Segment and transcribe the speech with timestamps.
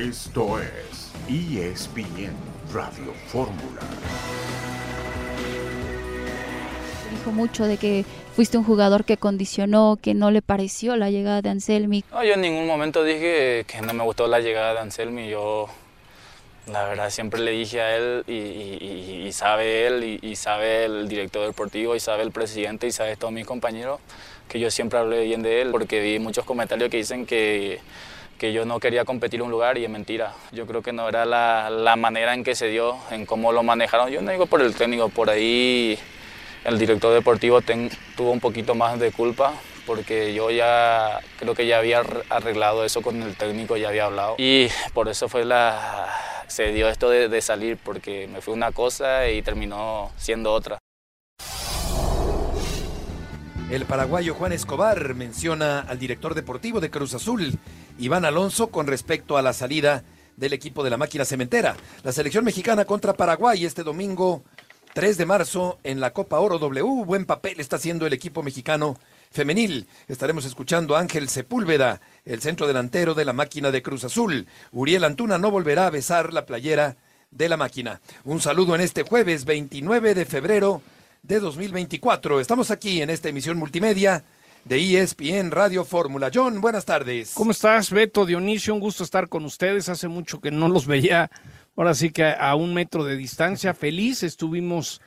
[0.00, 2.32] Esto es ESPN
[2.72, 3.80] Radio Fórmula.
[7.10, 11.42] Dijo mucho de que fuiste un jugador que condicionó, que no le pareció la llegada
[11.42, 12.02] de Anselmi.
[12.10, 15.28] No, yo en ningún momento dije que no me gustó la llegada de Anselmi.
[15.28, 15.68] Yo,
[16.72, 20.86] la verdad, siempre le dije a él y, y- y sabe él y, y sabe
[20.86, 24.00] el director deportivo y sabe el presidente y sabe todos mis compañeros
[24.48, 27.78] que yo siempre hablé bien de él porque vi muchos comentarios que dicen que,
[28.40, 30.32] que yo no quería competir un lugar y es mentira.
[30.50, 33.62] Yo creo que no era la, la manera en que se dio, en cómo lo
[33.62, 34.08] manejaron.
[34.10, 35.98] Yo no digo por el técnico, por ahí
[36.64, 37.60] el director deportivo
[38.16, 39.52] tuvo un poquito más de culpa
[39.86, 44.06] porque yo ya creo que ya había ar- arreglado eso con el técnico, ya había
[44.06, 44.36] hablado.
[44.38, 46.08] Y por eso fue la
[46.46, 50.78] se dio esto de salir porque me fue una cosa y terminó siendo otra.
[53.70, 57.56] El paraguayo Juan Escobar menciona al director deportivo de Cruz Azul,
[58.00, 60.02] Iván Alonso, con respecto a la salida
[60.36, 61.76] del equipo de la máquina cementera.
[62.02, 64.42] La selección mexicana contra Paraguay este domingo
[64.94, 67.04] 3 de marzo en la Copa Oro W.
[67.04, 68.98] Buen papel está haciendo el equipo mexicano
[69.30, 69.86] femenil.
[70.08, 74.48] Estaremos escuchando a Ángel Sepúlveda, el centro delantero de la máquina de Cruz Azul.
[74.72, 76.96] Uriel Antuna no volverá a besar la playera
[77.30, 78.00] de la máquina.
[78.24, 80.82] Un saludo en este jueves 29 de febrero
[81.22, 82.40] de 2024.
[82.40, 84.24] Estamos aquí en esta emisión multimedia
[84.64, 86.30] de ESPN Radio Fórmula.
[86.32, 87.32] John, buenas tardes.
[87.34, 88.74] ¿Cómo estás, Beto Dionisio?
[88.74, 89.88] Un gusto estar con ustedes.
[89.88, 91.30] Hace mucho que no los veía.
[91.76, 93.74] Ahora sí que a un metro de distancia.
[93.74, 94.22] Feliz.
[94.22, 95.00] Estuvimos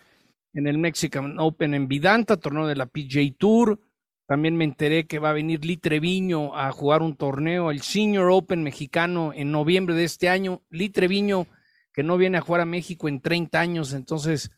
[0.54, 3.80] en el Mexican Open en Vidanta, torneo de la PJ Tour.
[4.26, 8.32] También me enteré que va a venir Lee Treviño a jugar un torneo, el Senior
[8.32, 10.62] Open mexicano, en noviembre de este año.
[10.70, 11.46] Lee Treviño,
[11.92, 14.52] que no viene a jugar a México en 30 años, entonces,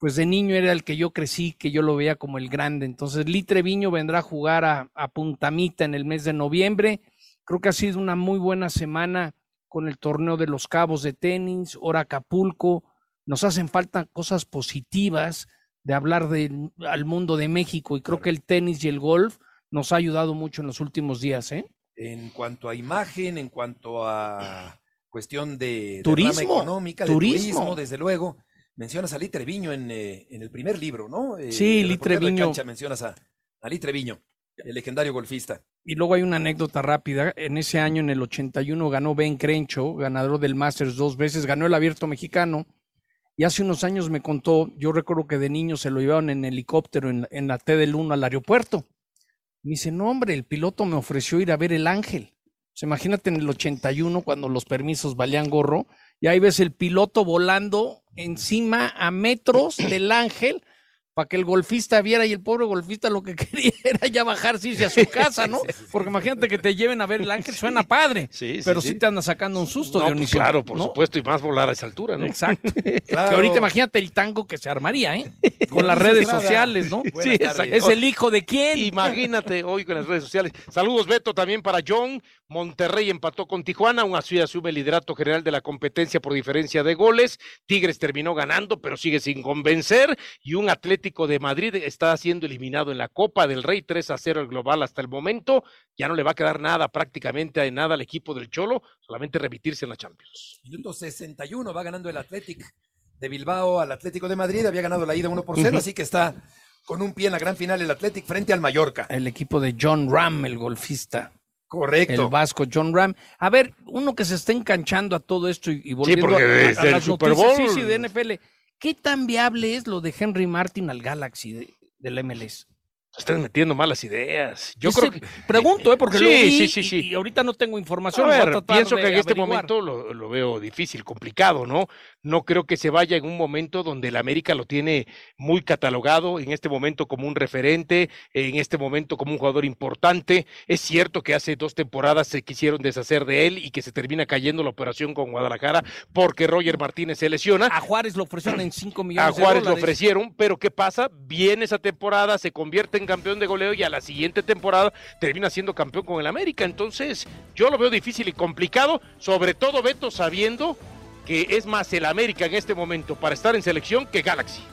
[0.00, 2.86] pues de niño era el que yo crecí, que yo lo veía como el grande.
[2.86, 7.02] Entonces, Lee Treviño vendrá a jugar a, a Puntamita en el mes de noviembre.
[7.44, 9.34] Creo que ha sido una muy buena semana
[9.68, 12.82] con el torneo de los cabos de tenis, ahora Acapulco.
[13.26, 15.48] Nos hacen falta cosas positivas
[15.84, 19.38] de hablar del al mundo de México y creo que el tenis y el golf
[19.70, 21.66] nos ha ayudado mucho en los últimos días, ¿eh?
[21.94, 24.80] En cuanto a imagen, en cuanto a
[25.10, 28.38] cuestión de, de Turismo, económica, de turismo, desde luego.
[28.76, 31.36] Mencionas a Lee Treviño en, eh, en el primer libro, ¿no?
[31.36, 32.46] Eh, Sí, Lee Treviño.
[32.46, 33.14] cancha, mencionas a,
[33.60, 34.20] a Lee Treviño,
[34.56, 35.62] el legendario golfista.
[35.84, 37.32] Y luego hay una anécdota rápida.
[37.36, 41.66] En ese año, en el 81, ganó Ben Crencho, ganador del Masters dos veces, ganó
[41.66, 42.66] el abierto mexicano.
[43.36, 46.44] Y hace unos años me contó, yo recuerdo que de niño se lo llevaron en
[46.44, 48.86] helicóptero en, la- en la T del 1 al aeropuerto.
[49.62, 52.34] Me dice, no, hombre, el piloto me ofreció ir a ver el ángel.
[52.34, 55.86] O sea, imagínate en el 81, cuando los permisos valían gorro,
[56.20, 60.62] y ahí ves el piloto volando encima a metros del ángel
[61.12, 64.68] para que el golfista viera y el pobre golfista lo que quería era ya bajarse
[64.68, 65.60] y irse a su casa, ¿no?
[65.90, 68.88] Porque imagínate que te lleven a ver el ángel, suena padre, Sí, sí, pero sí,
[68.90, 68.94] sí.
[68.94, 70.84] te anda sacando un susto, No, pues Dionisio, claro, por ¿no?
[70.84, 72.26] supuesto, y más volar a esa altura, ¿no?
[72.26, 72.72] Exacto.
[73.06, 73.28] Claro.
[73.30, 75.32] Que ahorita imagínate el tango que se armaría, ¿eh?
[75.68, 77.02] Con las redes sociales, ¿no?
[77.12, 77.72] Buenas Sí, tardes.
[77.72, 78.78] Es el hijo de quién.
[78.78, 80.52] Imagínate hoy con las redes sociales.
[80.70, 82.22] Saludos, Beto, también para John.
[82.48, 86.82] Monterrey empató con Tijuana, aún así asume el liderato general de la competencia por diferencia
[86.82, 87.38] de goles.
[87.66, 90.18] Tigres terminó ganando, pero sigue sin convencer.
[90.42, 94.18] Y un Atlético de Madrid está siendo eliminado en la Copa del Rey 3 a
[94.18, 95.62] 0 el global hasta el momento.
[95.96, 99.38] Ya no le va a quedar nada, prácticamente a nada al equipo del Cholo, solamente
[99.38, 100.60] remitirse en la Champions.
[100.64, 102.64] Minuto 61 va ganando el Athletic
[103.20, 104.66] de Bilbao al Atlético de Madrid.
[104.66, 106.34] Había ganado la ida 1 por 0, así que está
[106.86, 109.06] con un pie en la gran final el Athletic frente al Mallorca.
[109.10, 111.32] El equipo de John Ram, el golfista.
[111.68, 112.22] Correcto.
[112.24, 113.14] El vasco John Ram.
[113.38, 116.46] A ver, uno que se está encanchando a todo esto y, y volviendo porque a-
[116.46, 118.32] a, desde el las Super noticias, Bowl- sí, sí, de NFL.
[118.80, 122.66] ¿Qué tan viable es lo de Henry Martin al Galaxy de- del MLS?
[123.18, 124.72] Están metiendo malas ideas.
[124.78, 125.96] Yo Ese- creo que Pregunto, ¿eh?
[125.96, 127.08] Porque Sí, lo vi sí, sí, sí.
[127.10, 128.30] Y, ahorita no tengo información.
[128.30, 129.48] A ver, pienso que en este averiguar.
[129.48, 131.86] momento lo, lo veo difícil, complicado, ¿no?
[132.22, 135.06] No creo que se vaya en un momento donde el América lo tiene
[135.38, 140.46] muy catalogado, en este momento como un referente, en este momento como un jugador importante.
[140.66, 144.26] Es cierto que hace dos temporadas se quisieron deshacer de él y que se termina
[144.26, 147.66] cayendo la operación con Guadalajara porque Roger Martínez se lesiona.
[147.66, 151.10] A Juárez lo ofrecieron en 5 A millones de Juárez lo ofrecieron, pero ¿qué pasa?
[151.26, 155.48] Viene esa temporada, se convierte en campeón de goleo y a la siguiente temporada termina
[155.48, 156.64] siendo campeón con el América.
[156.64, 160.76] Entonces, yo lo veo difícil y complicado, sobre todo Beto sabiendo
[161.30, 164.64] que es más el América en este momento para estar en selección que Galaxy.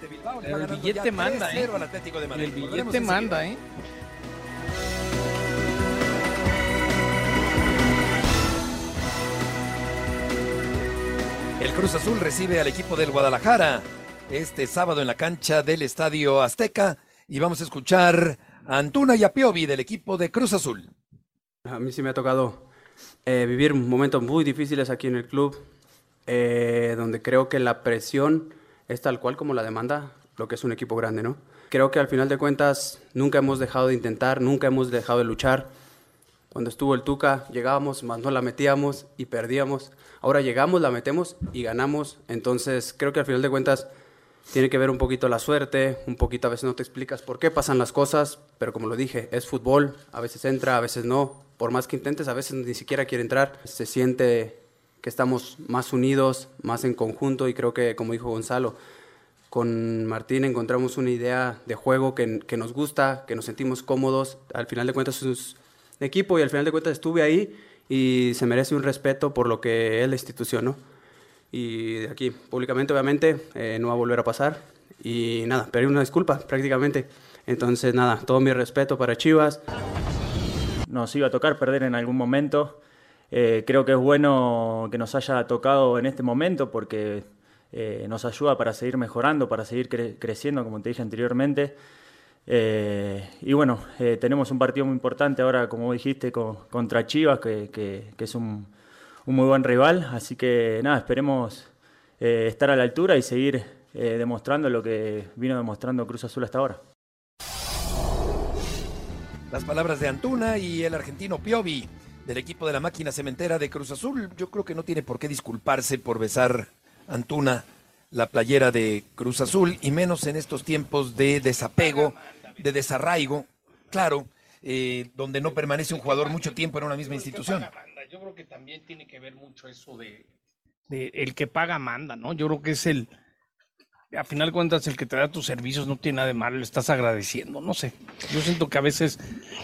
[0.00, 1.70] De Bilbao va el billete manda, 3-0 ¿eh?
[1.74, 2.44] al Atlético de Madrid.
[2.44, 3.56] El billete manda, ¿eh?
[11.62, 13.82] El Cruz Azul recibe al equipo del Guadalajara
[14.30, 19.24] este sábado en la cancha del Estadio Azteca y vamos a escuchar a Antuna y
[19.24, 20.94] a Piovi del equipo de Cruz Azul.
[21.64, 22.67] A mí sí me ha tocado
[23.30, 25.54] eh, vivir momentos muy difíciles aquí en el club,
[26.26, 28.54] eh, donde creo que la presión
[28.88, 31.36] es tal cual como la demanda lo que es un equipo grande, ¿no?
[31.68, 35.26] Creo que al final de cuentas nunca hemos dejado de intentar, nunca hemos dejado de
[35.26, 35.68] luchar.
[36.48, 39.92] Cuando estuvo el Tuca, llegábamos, más no la metíamos y perdíamos.
[40.22, 42.16] Ahora llegamos, la metemos y ganamos.
[42.28, 43.88] Entonces creo que al final de cuentas
[44.54, 47.38] tiene que ver un poquito la suerte, un poquito a veces no te explicas por
[47.38, 51.04] qué pasan las cosas, pero como lo dije, es fútbol, a veces entra, a veces
[51.04, 51.46] no.
[51.58, 53.60] Por más que intentes, a veces ni siquiera quiere entrar.
[53.64, 54.58] Se siente
[55.02, 58.76] que estamos más unidos, más en conjunto y creo que, como dijo Gonzalo,
[59.50, 64.38] con Martín encontramos una idea de juego que, que nos gusta, que nos sentimos cómodos.
[64.54, 65.56] Al final de cuentas es
[66.00, 67.56] un equipo y al final de cuentas estuve ahí
[67.88, 70.76] y se merece un respeto por lo que es la institución, ¿no?
[71.50, 74.60] Y de aquí, públicamente, obviamente, eh, no va a volver a pasar.
[75.02, 77.06] Y nada, pedí una disculpa prácticamente.
[77.46, 79.60] Entonces, nada, todo mi respeto para Chivas.
[80.88, 82.80] Nos iba a tocar perder en algún momento.
[83.30, 87.24] Eh, creo que es bueno que nos haya tocado en este momento porque
[87.72, 91.76] eh, nos ayuda para seguir mejorando, para seguir cre creciendo, como te dije anteriormente.
[92.46, 93.80] Eh, y bueno,
[94.20, 98.66] tenemos un partido muy importante ahora, como dijiste, con, contra Chivas, que, es un,
[99.26, 100.08] un, muy buen rival.
[100.12, 101.68] Así que nada, esperemos
[102.18, 103.62] estar a la altura y seguir
[103.92, 106.87] demostrando lo que vino demostrando Cruz Azul hasta ahora.
[109.50, 111.88] Las palabras de Antuna y el argentino Piovi
[112.26, 114.30] del equipo de la máquina cementera de Cruz Azul.
[114.36, 116.68] Yo creo que no tiene por qué disculparse por besar
[117.06, 117.64] Antuna
[118.10, 122.12] la playera de Cruz Azul y menos en estos tiempos de desapego,
[122.58, 123.46] de desarraigo,
[123.90, 124.26] claro,
[124.62, 127.64] eh, donde no permanece un jugador mucho tiempo en una misma institución.
[128.10, 130.26] Yo creo que también tiene que ver mucho eso de,
[130.88, 132.34] de el que paga manda, ¿no?
[132.34, 133.08] Yo creo que es el,
[134.16, 136.56] a final de cuentas, el que te da tus servicios no tiene nada de malo,
[136.56, 137.92] le estás agradeciendo, no sé.
[138.32, 139.18] Yo siento que a veces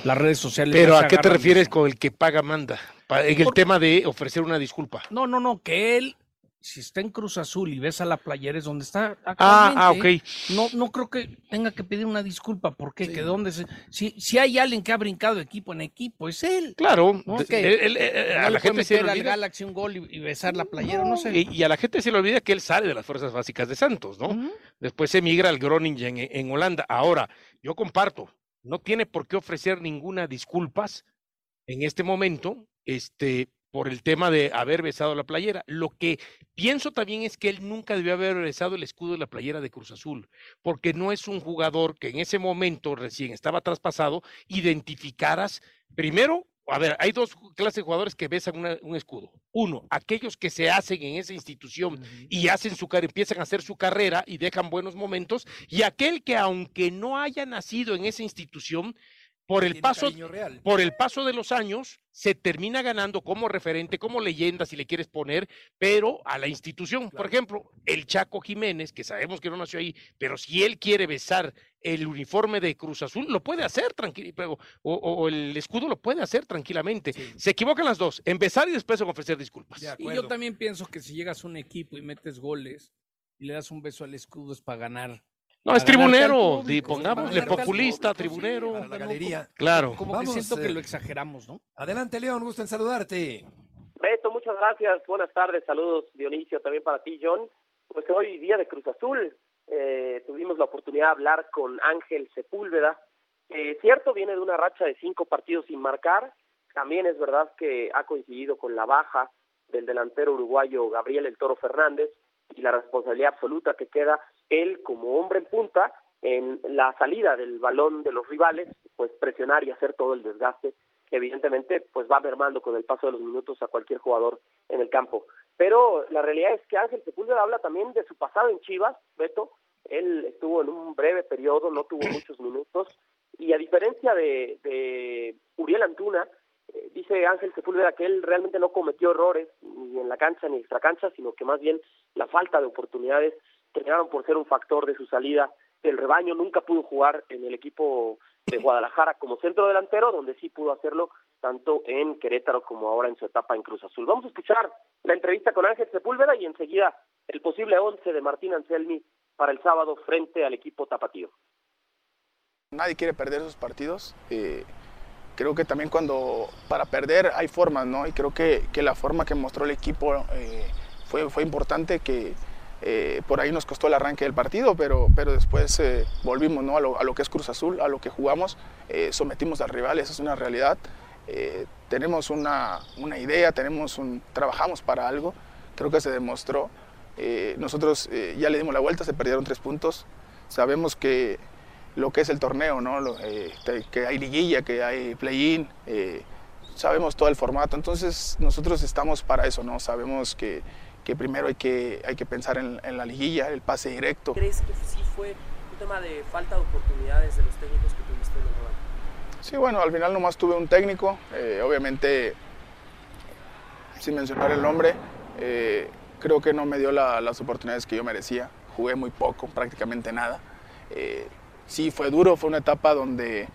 [0.04, 0.74] las redes sociales...
[0.74, 2.78] Pero ¿a qué te refieres con el que paga manda?
[3.08, 5.02] En el tema de ofrecer una disculpa.
[5.10, 6.16] No, no, no, que él
[6.64, 9.38] si está en Cruz Azul y ves a la playera es donde está actualmente.
[9.38, 10.06] Ah, ah, ok.
[10.56, 12.74] No, no creo que tenga que pedir una disculpa.
[12.74, 13.04] ¿Por qué?
[13.04, 13.12] Sí.
[13.12, 13.66] ¿Que dónde se...
[13.90, 16.74] si, si hay alguien que ha brincado equipo en equipo, es él.
[16.74, 17.22] Claro.
[17.26, 17.36] ¿no?
[17.44, 19.12] Que él, él, a la gente se le olvida.
[19.12, 21.36] al Galaxy un gol y, y besar la playera, no, no sé.
[21.36, 23.68] Y, y, a la gente se le olvida que él sale de las fuerzas básicas
[23.68, 24.28] de Santos, ¿no?
[24.28, 24.52] Uh -huh.
[24.80, 26.86] Después emigra al Groningen en, en Holanda.
[26.88, 27.28] Ahora,
[27.62, 28.30] yo comparto,
[28.62, 31.04] no tiene por qué ofrecer ninguna disculpas
[31.66, 35.64] en este momento, este, por el tema de haber besado la playera.
[35.66, 36.20] Lo que
[36.54, 39.68] pienso también es que él nunca debió haber besado el escudo de la playera de
[39.68, 40.28] Cruz Azul,
[40.62, 45.60] porque no es un jugador que en ese momento recién estaba traspasado, identificaras
[45.96, 46.46] primero.
[46.68, 49.32] A ver, hay dos clases de jugadores que besan una, un escudo.
[49.50, 52.26] Uno, aquellos que se hacen en esa institución uh -huh.
[52.30, 56.36] y hacen su empiezan a hacer su carrera y dejan buenos momentos, y aquel que
[56.36, 58.94] aunque no haya nacido en esa institución,
[59.46, 60.08] por el paso
[60.62, 64.86] por el paso de los años se termina ganando como referente, como leyenda si le
[64.86, 65.48] quieres poner,
[65.78, 67.08] pero a la institución.
[67.08, 67.16] Claro.
[67.16, 71.06] Por ejemplo, el Chaco Jiménez, que sabemos que no nació ahí, pero si él quiere
[71.06, 76.00] besar el uniforme de Cruz Azul, lo puede hacer tranquilo, o, o, el escudo lo
[76.00, 77.12] puede hacer tranquilamente.
[77.12, 77.32] Sí.
[77.36, 79.80] Se equivocan las dos, en besar y después en ofrecer disculpas.
[79.80, 82.92] De y yo también pienso que si llegas a un equipo y metes goles
[83.38, 85.24] y le das un beso al escudo es para ganar
[85.64, 88.72] no, es tribunero, pongámosle populista, tribunero.
[88.72, 89.48] Para la galería.
[89.54, 89.94] Claro.
[89.96, 91.60] Como Vamos, que siento eh, que lo exageramos, ¿no?
[91.76, 93.44] Adelante, León, gusto en saludarte.
[94.00, 95.02] Beto, muchas gracias.
[95.06, 97.48] Buenas tardes, saludos, Dionisio, también para ti, John.
[97.88, 99.34] Pues hoy, día de Cruz Azul,
[99.68, 102.98] eh, tuvimos la oportunidad de hablar con Ángel Sepúlveda.
[103.48, 106.32] Eh, cierto, viene de una racha de cinco partidos sin marcar.
[106.74, 109.30] También es verdad que ha coincidido con la baja
[109.68, 112.10] del delantero uruguayo Gabriel El Toro Fernández
[112.54, 117.58] y la responsabilidad absoluta que queda él como hombre en punta en la salida del
[117.58, 120.74] balón de los rivales, pues presionar y hacer todo el desgaste
[121.06, 124.80] que evidentemente pues va mermando con el paso de los minutos a cualquier jugador en
[124.80, 125.26] el campo.
[125.56, 129.50] Pero la realidad es que Ángel Sepúlveda habla también de su pasado en Chivas, Beto,
[129.84, 132.88] él estuvo en un breve periodo, no tuvo muchos minutos,
[133.38, 136.26] y a diferencia de, de Uriel Antuna,
[136.72, 140.58] eh, dice Ángel Sepúlveda que él realmente no cometió errores ni en la cancha ni
[140.58, 141.80] extra cancha, sino que más bien
[142.14, 143.34] la falta de oportunidades
[143.74, 145.52] terminaron por ser un factor de su salida
[145.82, 146.34] del rebaño.
[146.34, 151.10] Nunca pudo jugar en el equipo de Guadalajara como centro delantero, donde sí pudo hacerlo
[151.40, 154.06] tanto en Querétaro como ahora en su etapa en Cruz Azul.
[154.06, 156.96] Vamos a escuchar la entrevista con Ángel Sepúlveda y enseguida
[157.28, 159.04] el posible once de Martín Anselmi
[159.36, 161.30] para el sábado frente al equipo tapatío.
[162.70, 164.14] Nadie quiere perder esos partidos.
[164.30, 164.64] Eh,
[165.36, 168.06] creo que también cuando para perder hay formas, ¿no?
[168.06, 170.66] Y creo que, la forma que mostró el equipo eh,
[171.28, 172.34] fue importante que
[172.86, 176.76] eh, por ahí nos costó el arranque del partido, pero, pero después eh, volvimos ¿no?
[176.76, 178.58] a, lo, a, lo, que es Cruz Azul, a lo que jugamos,
[178.90, 180.76] eh, sometimos al rival, esa es una realidad.
[181.26, 185.32] eh, tenemos una, una, idea, tenemos un, trabajamos para algo,
[185.76, 186.68] creo que se demostró.
[187.16, 190.04] Eh, nosotros eh, ya le dimos la vuelta, se perdieron tres puntos,
[190.48, 191.38] sabemos que
[191.96, 192.98] lo que es el torneo, ¿no?
[193.90, 195.68] que hay liguilla, que hay play-in,
[196.74, 199.78] sabemos todo el formato, entonces nosotros estamos para eso, ¿no?
[199.78, 200.62] sabemos que,
[201.04, 204.32] que primero hay que, hay que pensar en, en, la liguilla, el pase directo.
[204.32, 205.34] ¿Crees que sí fue
[205.72, 209.80] un tema de falta de oportunidades de los técnicos que tuviste en el Sí, bueno,
[209.80, 212.32] al final nomás tuve un técnico, eh, obviamente,
[214.00, 214.94] sin mencionar el nombre,
[215.38, 218.48] eh, creo que no me dio la, las oportunidades que yo merecía.
[218.74, 220.40] Jugué muy poco, prácticamente nada.
[220.90, 221.28] Eh,
[221.66, 223.48] sí, fue duro, fue una etapa donde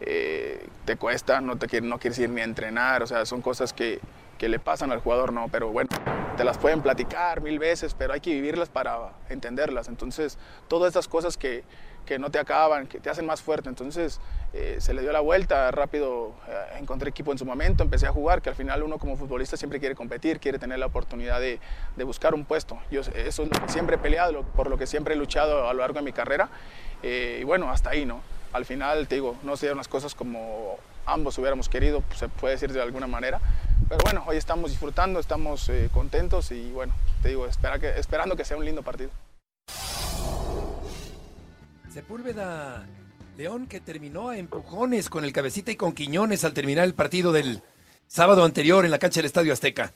[0.00, 4.00] te cuesta, no, te, no quieres ir ni a entrenar, o sea, son cosas que,
[4.38, 5.90] que le pasan al jugador, no, pero bueno,
[6.38, 9.88] te las pueden platicar mil veces, pero hay que vivirlas para entenderlas.
[9.88, 11.64] Entonces, todas estas cosas que,
[12.06, 13.68] que no te acaban, que te hacen más fuerte.
[13.68, 14.20] Entonces
[14.54, 18.12] eh, se le dio la vuelta, rápido eh, encontré equipo en su momento, empecé a
[18.12, 21.58] jugar, que al final uno como futbolista siempre quiere competir, quiere tener la oportunidad de,
[21.96, 22.78] de buscar un puesto.
[22.90, 26.04] Yo, eso siempre he peleado, por lo que siempre he luchado a lo largo de
[26.04, 26.48] mi carrera.
[27.02, 28.20] Eh, y bueno, hasta ahí, ¿no?
[28.52, 32.28] Al final, te digo, no se dieron las cosas como ambos hubiéramos querido, pues, se
[32.28, 33.40] puede decir de alguna manera.
[33.88, 36.92] Pero bueno, hoy estamos disfrutando, estamos contentos y bueno,
[37.22, 39.10] te digo, espera que, esperando que sea un lindo partido.
[41.88, 42.86] Sepúlveda
[43.38, 47.32] León que terminó a empujones con el cabecita y con Quiñones al terminar el partido
[47.32, 47.62] del
[48.06, 49.92] sábado anterior en la cancha del Estadio Azteca.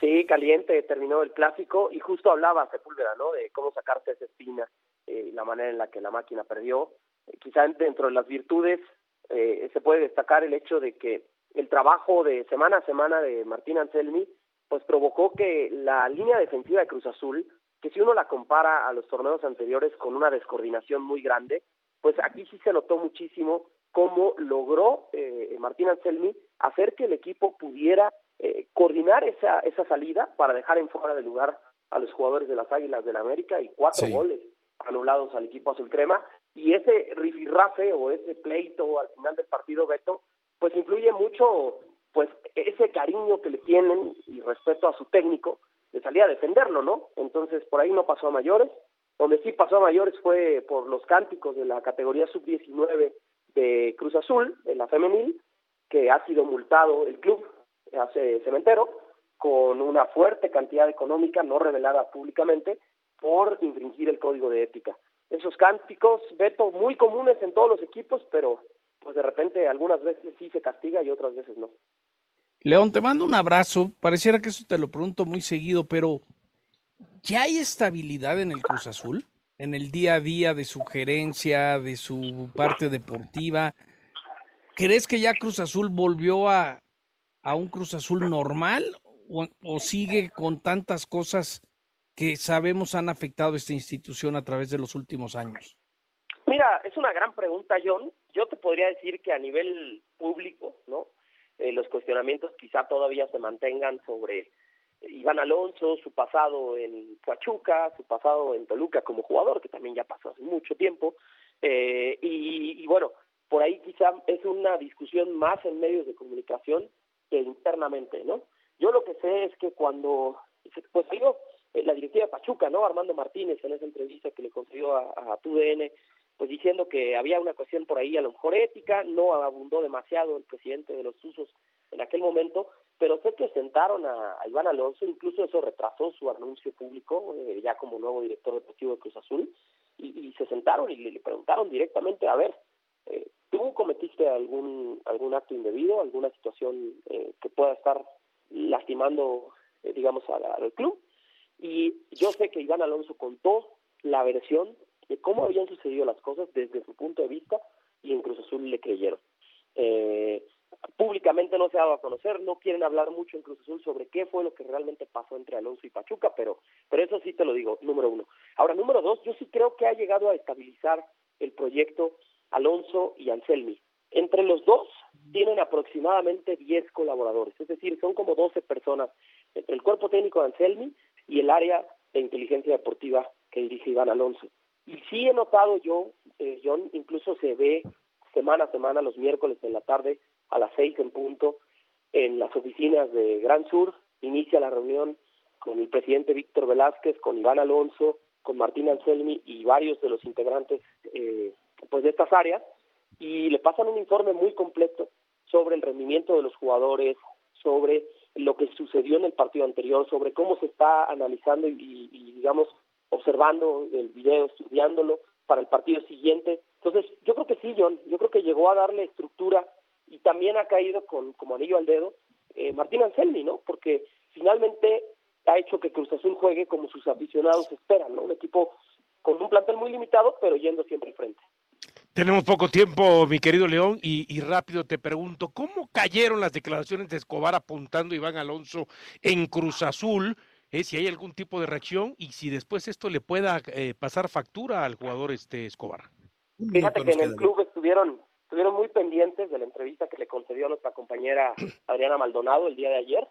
[0.00, 3.32] Sí, caliente terminó el clásico y justo hablaba Sepúlveda, ¿no?
[3.32, 4.68] De cómo sacarse esa espina
[5.06, 6.90] eh, la manera en la que la máquina perdió.
[7.26, 8.80] Eh, quizá dentro de las virtudes
[9.28, 11.24] eh, se puede destacar el hecho de que
[11.54, 14.26] el trabajo de semana a semana de Martín Anselmi
[14.68, 17.46] pues provocó que la línea defensiva de Cruz Azul
[17.80, 21.62] que si uno la compara a los torneos anteriores con una descoordinación muy grande,
[22.00, 27.56] pues aquí sí se notó muchísimo cómo logró eh, Martín Anselmi hacer que el equipo
[27.56, 31.58] pudiera eh, coordinar esa, esa salida para dejar en fuera de lugar
[31.90, 34.40] a los jugadores de las Águilas del la América y cuatro goles
[34.80, 36.22] anulados al equipo azul crema
[36.54, 40.22] y ese rifirrafe o ese pleito al final del partido Beto
[40.58, 41.78] pues influye mucho
[42.12, 45.60] pues ese cariño que le tienen y respeto a su técnico
[45.92, 47.08] de salir a defenderlo, ¿no?
[47.16, 48.70] Entonces por ahí no pasó a mayores.
[49.18, 53.12] Donde sí pasó a mayores fue por los cánticos de la categoría sub-19
[53.54, 55.40] de Cruz Azul, de la femenil,
[55.88, 57.44] que ha sido multado el club
[57.98, 58.88] hace cementero
[59.36, 62.78] con una fuerte cantidad económica no revelada públicamente
[63.20, 64.96] por infringir el código de ética.
[65.30, 68.60] Esos cánticos, Beto, muy comunes en todos los equipos, pero
[69.08, 71.70] pues de repente algunas veces sí se castiga y otras veces no.
[72.60, 73.90] León, te mando un abrazo.
[74.00, 76.20] Pareciera que eso te lo pregunto muy seguido, pero
[77.22, 79.24] ¿ya hay estabilidad en el Cruz Azul?
[79.56, 83.74] En el día a día de su gerencia, de su parte deportiva.
[84.76, 86.78] ¿Crees que ya Cruz Azul volvió a,
[87.42, 88.94] a un Cruz Azul normal
[89.30, 91.62] o, o, sigue con tantas cosas
[92.14, 95.77] que sabemos han afectado a esta institución a través de los últimos años?
[96.48, 98.10] Mira, es una gran pregunta, John.
[98.32, 101.08] Yo te podría decir que a nivel público, ¿no?
[101.58, 104.50] Eh, los cuestionamientos quizá todavía se mantengan sobre
[105.02, 110.04] Iván Alonso, su pasado en Pachuca, su pasado en Toluca como jugador, que también ya
[110.04, 111.16] pasó hace mucho tiempo,
[111.60, 113.12] eh, y, bueno,
[113.50, 116.88] por ahí quizá es una discusión más en medios de comunicación
[117.28, 118.44] que internamente, ¿no?
[118.78, 120.38] Yo lo que sé es que cuando,
[120.92, 121.36] pues digo,
[121.74, 122.86] eh, la directiva de Pachuca, ¿no?
[122.86, 125.90] Armando Martínez en esa entrevista que le concedió a, a TUDN,
[126.38, 130.36] pues diciendo que había una cuestión por ahí a lo mejor ética, no abundó demasiado
[130.36, 131.48] el presidente de los usos
[131.90, 136.72] en aquel momento, pero sé que sentaron a, Iván Alonso, incluso eso retrasó su anuncio
[136.72, 139.52] público, eh, ya como nuevo director deportivo de Cruz Azul,
[140.00, 142.54] y, se sentaron y le, preguntaron directamente, a ver,
[143.06, 148.00] eh, ¿tú cometiste algún algún acto indebido, alguna situación eh, que pueda estar
[148.50, 149.48] lastimando,
[149.82, 151.00] digamos, al club?
[151.58, 154.76] Y yo sé que Iván Alonso contó la versión
[155.08, 157.60] de cómo habían sucedido las cosas desde su punto de vista
[158.02, 159.18] y en Cruz Azul le creyeron.
[159.74, 160.44] Eh,
[160.96, 164.06] públicamente no se ha dado a conocer, no quieren hablar mucho en Cruz Azul sobre
[164.08, 167.44] qué fue lo que realmente pasó entre Alonso y Pachuca, pero, pero eso sí te
[167.44, 168.28] lo digo, número uno.
[168.56, 171.04] Ahora, número dos, yo sí creo que ha llegado a estabilizar
[171.40, 172.16] el proyecto
[172.50, 173.78] Alonso y Anselmi.
[174.10, 174.88] Entre los dos
[175.32, 179.10] tienen aproximadamente 10 colaboradores, es decir, son como 12 personas
[179.54, 180.94] entre el cuerpo técnico de Anselmi
[181.26, 184.48] y el área de inteligencia deportiva que dirige Iván Alonso.
[184.88, 187.82] Y sí he notado yo, eh, John, incluso se ve
[188.32, 190.18] semana a semana, los miércoles en la tarde,
[190.48, 191.58] a las seis en punto,
[192.14, 193.92] en las oficinas de Gran Sur,
[194.22, 195.18] inicia la reunión
[195.58, 200.24] con el presidente Víctor Velázquez, con Iván Alonso, con Martín Anselmi y varios de los
[200.24, 200.80] integrantes
[201.12, 201.52] eh,
[201.90, 202.62] pues de estas áreas,
[203.18, 205.10] y le pasan un informe muy completo
[205.50, 207.18] sobre el rendimiento de los jugadores,
[207.62, 212.32] sobre lo que sucedió en el partido anterior, sobre cómo se está analizando y, y,
[212.32, 212.68] digamos,
[213.10, 216.60] observando el video, estudiándolo para el partido siguiente.
[216.82, 219.66] Entonces, yo creo que sí, John, yo creo que llegó a darle estructura
[220.06, 222.14] y también ha caído con como anillo al dedo
[222.54, 223.60] eh, Martín Anselmi, ¿no?
[223.66, 225.04] Porque finalmente
[225.46, 228.22] ha hecho que Cruz Azul juegue como sus aficionados esperan, ¿no?
[228.22, 228.72] Un equipo
[229.22, 231.40] con un plantel muy limitado, pero yendo siempre al frente.
[232.12, 237.08] Tenemos poco tiempo, mi querido León, y, y, rápido te pregunto, ¿cómo cayeron las declaraciones
[237.08, 238.88] de Escobar apuntando a Iván Alonso
[239.22, 240.36] en Cruz Azul?
[240.70, 244.28] Eh, si hay algún tipo de reacción y si después esto le pueda eh, pasar
[244.28, 246.02] factura al jugador este Escobar.
[246.72, 250.66] Fíjate que en el club estuvieron, estuvieron muy pendientes de la entrevista que le concedió
[250.66, 251.54] a nuestra compañera
[251.86, 253.28] Adriana Maldonado el día de ayer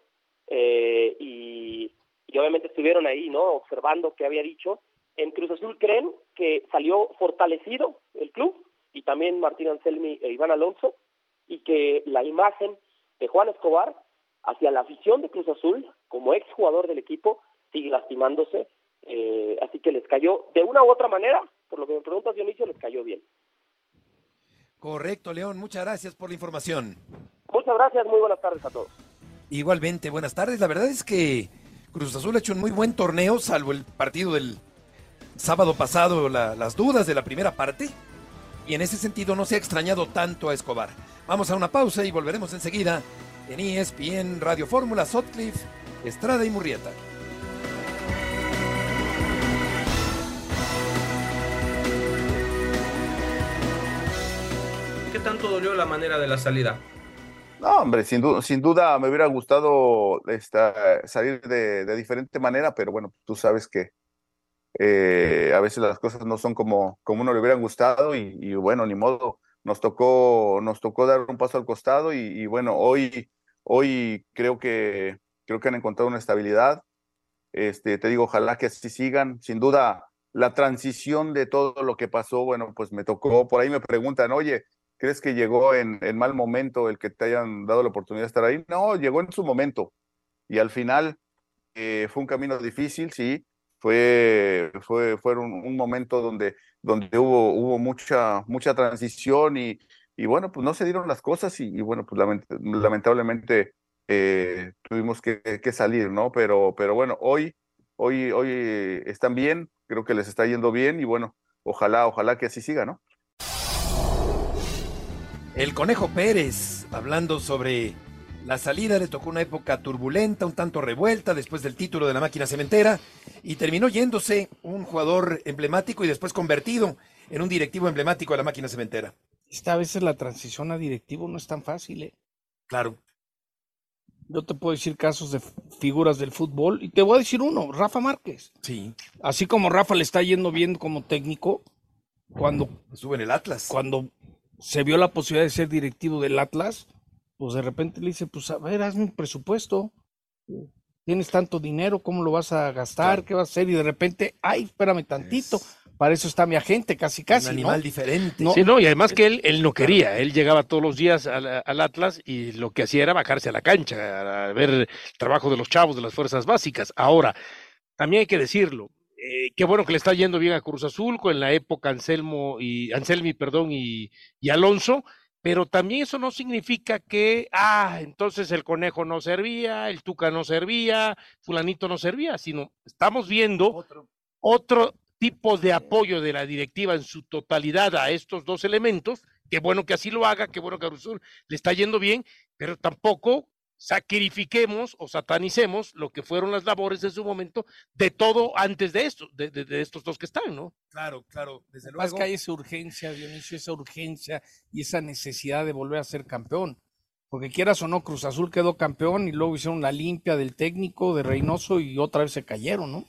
[0.48, 1.92] eh, y,
[2.26, 3.42] y obviamente estuvieron ahí, ¿no?
[3.52, 4.80] Observando qué había dicho.
[5.16, 10.50] En Cruz Azul creen que salió fortalecido el club y también Martín Anselmi e Iván
[10.50, 10.94] Alonso,
[11.46, 12.76] y que la imagen
[13.20, 13.94] de Juan Escobar
[14.42, 17.40] hacia la afición de Cruz Azul, como ex jugador del equipo,
[17.72, 18.68] sigue lastimándose,
[19.02, 22.34] eh, así que les cayó de una u otra manera, por lo que me preguntas
[22.34, 23.22] Dionisio, les cayó bien.
[24.78, 26.96] Correcto, León, muchas gracias por la información.
[27.52, 28.88] Muchas gracias, muy buenas tardes a todos.
[29.50, 30.60] Igualmente, buenas tardes.
[30.60, 31.48] La verdad es que
[31.92, 34.56] Cruz Azul ha hecho un muy buen torneo, salvo el partido del
[35.36, 37.88] sábado pasado, la, las dudas de la primera parte
[38.68, 40.90] y en ese sentido no se ha extrañado tanto a Escobar.
[41.26, 43.02] Vamos a una pausa y volveremos enseguida
[43.48, 45.66] en ESPN Radio Fórmula, Sotcliffe,
[46.04, 46.90] Estrada y Murrieta.
[55.12, 56.78] ¿Qué tanto dolió la manera de la salida?
[57.60, 62.74] No, hombre, sin, du sin duda me hubiera gustado esta, salir de, de diferente manera,
[62.74, 63.90] pero bueno, tú sabes que
[64.78, 68.54] eh, a veces las cosas no son como, como uno le hubieran gustado y, y,
[68.54, 72.76] bueno, ni modo, nos tocó, nos tocó dar un paso al costado y, y, bueno,
[72.76, 73.28] hoy,
[73.64, 76.82] hoy creo que, creo que han encontrado una estabilidad.
[77.52, 79.40] Este, te digo, ojalá que así sigan.
[79.42, 83.70] Sin duda, la transición de todo lo que pasó, bueno, pues me tocó, por ahí
[83.70, 84.64] me preguntan, oye,
[84.98, 88.26] ¿crees que llegó en, en mal momento el que te hayan dado la oportunidad de
[88.26, 88.62] estar ahí?
[88.68, 89.92] No, llegó en su momento.
[90.48, 91.16] Y al final
[91.74, 93.46] eh, fue un camino difícil, sí,
[93.80, 99.78] fue, fue, fue un, un, momento donde, donde hubo, hubo mucha, mucha transición y,
[100.16, 103.74] y bueno, pues no se dieron las cosas y, y bueno, pues lament, lamentablemente
[104.08, 106.32] eh, tuvimos que, que, salir, ¿no?
[106.32, 107.54] Pero, pero bueno, hoy,
[107.96, 112.46] hoy, hoy están bien, creo que les está yendo bien y bueno, ojalá, ojalá que
[112.46, 113.00] así siga, ¿no?
[115.54, 117.94] El Conejo Pérez, hablando sobre
[118.46, 122.20] la salida le tocó una época turbulenta, un tanto revuelta después del título de la
[122.20, 122.98] máquina cementera
[123.42, 126.96] y terminó yéndose un jugador emblemático y después convertido
[127.28, 129.14] en un directivo emblemático de la máquina cementera.
[129.50, 132.14] Esta vez la transición a directivo no es tan fácil, ¿eh?
[132.68, 132.96] Claro.
[134.28, 135.40] Yo te puedo decir casos de
[135.80, 138.52] figuras del fútbol y te voy a decir uno, Rafa Márquez.
[138.62, 138.94] Sí.
[139.22, 141.62] Así como Rafa le está yendo bien como técnico,
[142.30, 143.68] cuando estuvo en el Atlas.
[143.70, 144.10] Cuando
[144.58, 146.86] se vio la posibilidad de ser directivo del Atlas,
[147.38, 149.92] pues de repente le dice, pues a ver, hazme un presupuesto,
[151.04, 153.06] tienes tanto dinero, ¿cómo lo vas a gastar?
[153.06, 153.24] Claro.
[153.24, 153.70] ¿Qué vas a hacer?
[153.70, 155.77] Y de repente, ay, espérame tantito, es...
[155.98, 157.48] para eso está mi agente, casi casi.
[157.48, 157.82] Un animal ¿no?
[157.82, 158.44] diferente.
[158.44, 161.26] No, sí, no, y además que él, él no quería, él llegaba todos los días
[161.26, 164.88] al, al, Atlas y lo que hacía era bajarse a la cancha, a ver el
[165.18, 166.92] trabajo de los chavos de las fuerzas básicas.
[166.96, 167.34] Ahora,
[167.96, 171.18] también hay que decirlo, eh, qué bueno que le está yendo bien a Cruz Azul
[171.18, 175.04] con la época Anselmo y Anselmi, perdón, y, y Alonso,
[175.42, 180.44] pero también eso no significa que, ah, entonces el conejo no servía, el tuca no
[180.44, 184.08] servía, fulanito no servía, sino estamos viendo otro,
[184.40, 189.58] otro tipo de apoyo de la directiva en su totalidad a estos dos elementos, qué
[189.58, 192.24] bueno que así lo haga, qué bueno que a Cruzul le está yendo bien,
[192.56, 198.52] pero tampoco sacrifiquemos o satanicemos lo que fueron las labores en su momento de todo
[198.58, 200.74] antes de esto, de, de, de estos dos que están, ¿no?
[200.88, 202.02] Claro, claro, desde luego.
[202.02, 206.26] Más que hay esa urgencia, Dionisio, esa urgencia y esa necesidad de volver a ser
[206.26, 206.80] campeón.
[207.28, 211.14] Porque quieras o no, Cruz Azul quedó campeón y luego hicieron la limpia del técnico
[211.14, 213.04] de Reynoso y otra vez se cayeron, ¿no?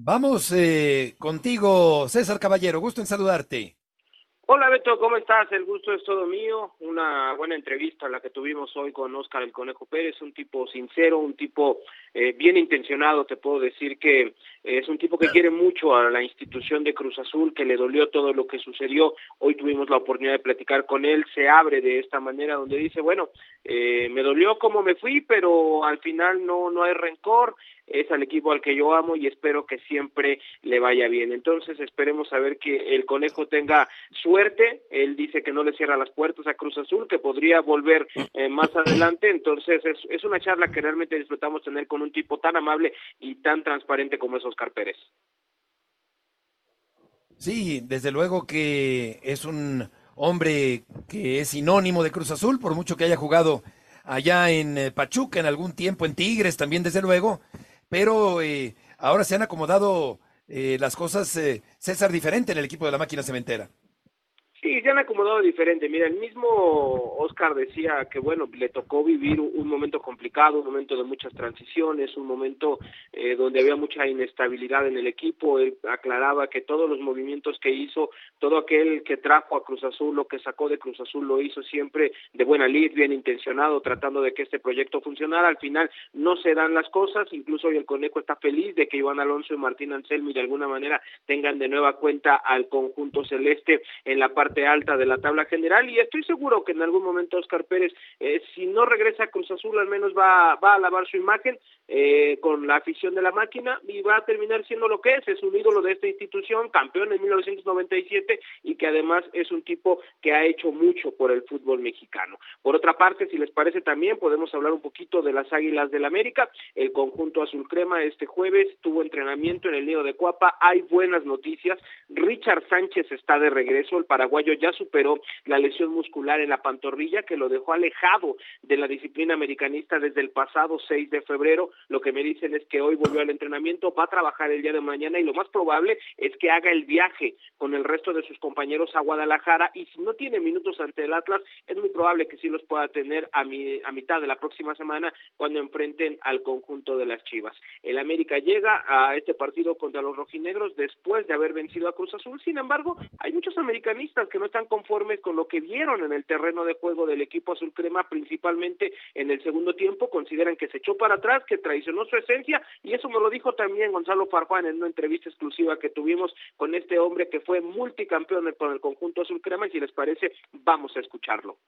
[0.00, 3.74] Vamos eh, contigo, César Caballero, gusto en saludarte.
[4.46, 5.50] Hola Beto, ¿cómo estás?
[5.50, 6.74] El gusto es todo mío.
[6.78, 11.18] Una buena entrevista la que tuvimos hoy con Oscar el Conejo Pérez, un tipo sincero,
[11.18, 11.80] un tipo
[12.14, 13.24] eh, bien intencionado.
[13.24, 14.22] Te puedo decir que
[14.68, 17.76] eh, es un tipo que quiere mucho a la institución de Cruz Azul, que le
[17.76, 19.14] dolió todo lo que sucedió.
[19.38, 21.24] Hoy tuvimos la oportunidad de platicar con él.
[21.34, 23.30] Se abre de esta manera donde dice, bueno,
[23.64, 27.54] eh, me dolió como me fui, pero al final no, no hay rencor.
[27.86, 31.32] es al equipo al que yo amo y espero que siempre le vaya bien.
[31.32, 34.82] Entonces esperemos a ver que el conejo tenga suerte.
[34.90, 38.48] Él dice que no le cierra las puertas a Cruz Azul, que podría volver eh,
[38.48, 39.30] más adelante.
[39.30, 43.36] Entonces es, es una charla que realmente disfrutamos tener con un tipo tan amable y
[43.36, 44.96] tan transparente como es Oscar Pérez.
[47.36, 52.96] Sí, desde luego que es un hombre que es sinónimo de Cruz Azul, por mucho
[52.96, 53.62] que haya jugado
[54.04, 57.40] allá en eh, Pachuca en algún tiempo, en Tigres también, desde luego,
[57.88, 61.38] pero eh, ahora se han acomodado eh, las cosas,
[61.78, 63.70] César, diferente en el equipo de la máquina cementera.
[64.60, 65.88] Sí, se han acomodado diferente.
[65.88, 66.48] Mira, el mismo
[67.18, 72.16] Oscar decía que, bueno, le tocó vivir un momento complicado, un momento de muchas transiciones,
[72.16, 72.80] un momento
[73.12, 75.60] eh, donde había mucha inestabilidad en el equipo.
[75.60, 80.16] Él aclaraba que todos los movimientos que hizo, todo aquel que trajo a Cruz Azul,
[80.16, 84.22] lo que sacó de Cruz Azul, lo hizo siempre de buena lid, bien intencionado, tratando
[84.22, 85.46] de que este proyecto funcionara.
[85.46, 88.96] Al final no se dan las cosas, incluso hoy el Conejo está feliz de que
[88.96, 93.82] Iván Alonso y Martín Anselmi de alguna manera tengan de nueva cuenta al conjunto celeste
[94.04, 97.38] en la parte alta de la tabla general y estoy seguro que en algún momento
[97.38, 101.06] Oscar Pérez, eh, si no regresa a Cruz Azul, al menos va, va a lavar
[101.06, 105.00] su imagen eh, con la afición de la máquina y va a terminar siendo lo
[105.00, 109.50] que es, es un ídolo de esta institución, campeón en 1997 y que además es
[109.50, 112.38] un tipo que ha hecho mucho por el fútbol mexicano.
[112.62, 116.04] Por otra parte, si les parece también, podemos hablar un poquito de las Águilas del
[116.04, 120.82] América, el conjunto azul crema este jueves tuvo entrenamiento en el Nido de Cuapa, hay
[120.82, 124.04] buenas noticias, Richard Sánchez está de regreso, el
[124.40, 129.34] Ya superó la lesión muscular en la pantorrilla que lo dejó alejado de la disciplina
[129.34, 131.70] americanista desde el pasado 6 de febrero.
[131.88, 134.72] Lo que me dicen es que hoy volvió al entrenamiento, va a trabajar el día
[134.72, 138.22] de mañana y lo más probable es que haga el viaje con el resto de
[138.22, 142.26] sus compañeros a Guadalajara y si no tiene minutos ante el Atlas, es muy probable
[142.26, 146.18] que sí los pueda tener a, mi, a mitad de la próxima semana cuando enfrenten
[146.22, 147.56] al conjunto de las Chivas.
[147.82, 152.14] El América llega a este partido contra los rojinegros después de haber vencido a Cruz
[152.14, 156.12] Azul, sin embargo, hay muchos americanistas que no están conformes con lo que vieron en
[156.12, 160.68] el terreno de juego del equipo azul crema, principalmente en el segundo tiempo, consideran que
[160.68, 164.26] se echó para atrás, que traicionó su esencia, y eso me lo dijo también Gonzalo
[164.26, 168.80] Farfán en una entrevista exclusiva que tuvimos con este hombre que fue multicampeón con el
[168.80, 171.58] conjunto azul crema, y si les parece, vamos a escucharlo.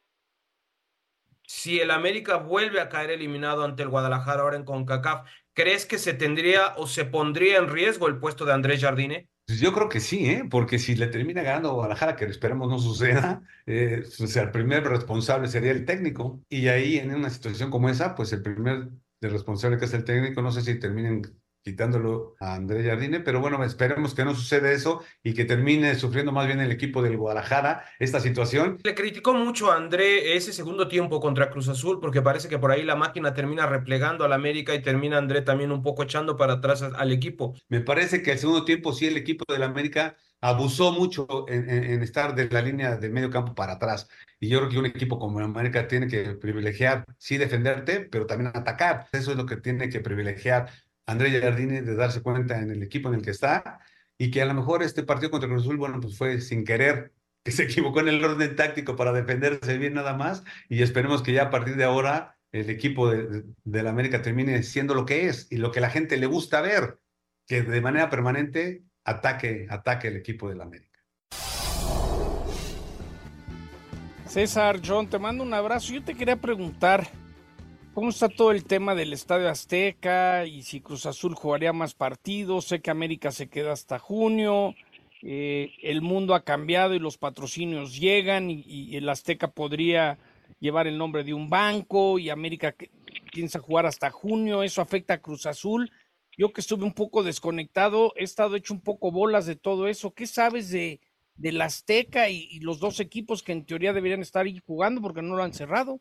[1.46, 5.98] Si el América vuelve a caer eliminado ante el Guadalajara ahora en CONCACAF, ¿crees que
[5.98, 9.28] se tendría o se pondría en riesgo el puesto de Andrés Jardine?
[9.50, 10.44] Pues yo creo que sí, ¿eh?
[10.48, 14.84] porque si le termina ganando Guadalajara, que esperemos no suceda, eh, o sea, el primer
[14.84, 16.40] responsable sería el técnico.
[16.48, 20.40] Y ahí, en una situación como esa, pues el primer responsable que es el técnico,
[20.40, 21.22] no sé si terminen
[21.62, 26.32] quitándolo a André Jardine, pero bueno, esperemos que no suceda eso y que termine sufriendo
[26.32, 28.78] más bien el equipo del Guadalajara esta situación.
[28.82, 32.70] Le criticó mucho a André ese segundo tiempo contra Cruz Azul porque parece que por
[32.70, 36.54] ahí la máquina termina replegando al América y termina André también un poco echando para
[36.54, 37.54] atrás al equipo.
[37.68, 42.02] Me parece que el segundo tiempo sí el equipo del América abusó mucho en, en,
[42.02, 44.08] estar de la línea de medio campo para atrás.
[44.38, 48.26] Y yo creo que un equipo como el América tiene que privilegiar, sí, defenderte, pero
[48.26, 49.06] también atacar.
[49.12, 50.70] Eso es lo que tiene que privilegiar
[51.10, 53.80] André Jardine de darse cuenta en el equipo en el que está
[54.16, 57.12] y que a lo mejor este partido contra Cruz Azul, bueno, pues fue sin querer,
[57.44, 61.32] que se equivocó en el orden táctico para defenderse bien nada más y esperemos que
[61.32, 65.48] ya a partir de ahora el equipo de, la América termine siendo lo que es
[65.50, 66.98] y lo que la gente le gusta ver,
[67.46, 70.98] que de manera permanente ataque, ataque el equipo de la América.
[74.26, 75.92] César, John, te mando un abrazo.
[75.92, 77.08] Yo te quería preguntar,
[77.92, 82.66] ¿Cómo está todo el tema del Estadio Azteca y si Cruz Azul jugaría más partidos?
[82.66, 84.76] Sé que América se queda hasta junio.
[85.22, 90.18] Eh, el mundo ha cambiado y los patrocinios llegan y, el Azteca podría
[90.60, 92.76] llevar el nombre de un banco y América
[93.32, 94.62] piensa jugar hasta junio.
[94.62, 95.90] Eso afecta a Cruz Azul.
[96.38, 100.14] Yo que estuve un poco desconectado, he estado hecho un poco bolas de todo eso.
[100.14, 101.00] ¿Qué sabes de
[101.34, 105.22] del Azteca y, y los dos equipos que en teoría deberían estar ahí jugando porque
[105.22, 106.00] no lo han cerrado?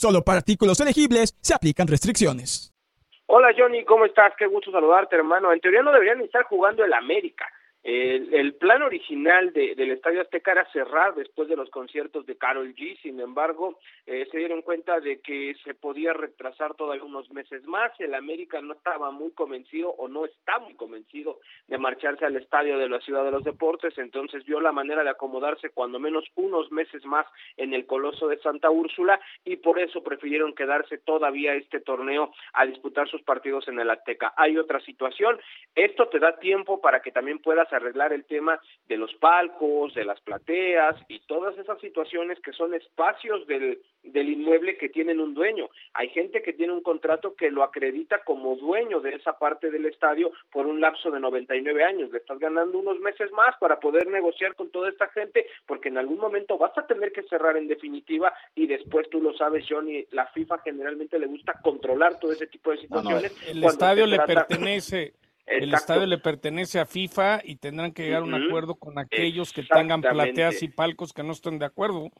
[0.00, 2.72] Solo para artículos elegibles se aplican restricciones.
[3.26, 4.32] Hola Johnny, ¿cómo estás?
[4.38, 5.52] Qué gusto saludarte, hermano.
[5.52, 7.44] En teoría no deberían estar jugando el América.
[7.82, 12.74] El, plan original de, del Estadio Azteca era cerrar después de los conciertos de Carol
[12.74, 17.64] G, sin embargo, eh, se dieron cuenta de que se podía retrasar todavía unos meses
[17.64, 17.92] más.
[17.98, 22.76] El América no estaba muy convencido o no está muy convencido de marcharse al Estadio
[22.76, 26.70] de la Ciudad de los Deportes, entonces vio la manera de acomodarse cuando menos unos
[26.70, 31.80] meses más en el Coloso de Santa Úrsula y por eso prefirieron quedarse todavía este
[31.80, 34.34] torneo a disputar sus partidos en el Azteca.
[34.36, 35.40] Hay otra situación,
[35.74, 40.04] esto te da tiempo para que también puedas arreglar el tema de los palcos, de
[40.04, 45.34] las plateas y todas esas situaciones que son espacios del, del inmueble que tienen un
[45.34, 45.68] dueño.
[45.94, 49.86] Hay gente que tiene un contrato que lo acredita como dueño de esa parte del
[49.86, 52.10] estadio por un lapso de 99 años.
[52.10, 55.98] Le estás ganando unos meses más para poder negociar con toda esta gente porque en
[55.98, 60.04] algún momento vas a tener que cerrar en definitiva y después tú lo sabes, Johnny,
[60.10, 63.32] la FIFA generalmente le gusta controlar todo ese tipo de situaciones.
[63.32, 65.14] No, no, el estadio le pertenece
[65.46, 69.52] el estadio le pertenece a FIFA y tendrán que llegar a un acuerdo con aquellos
[69.52, 72.10] que tengan plateas y palcos que no estén de acuerdo.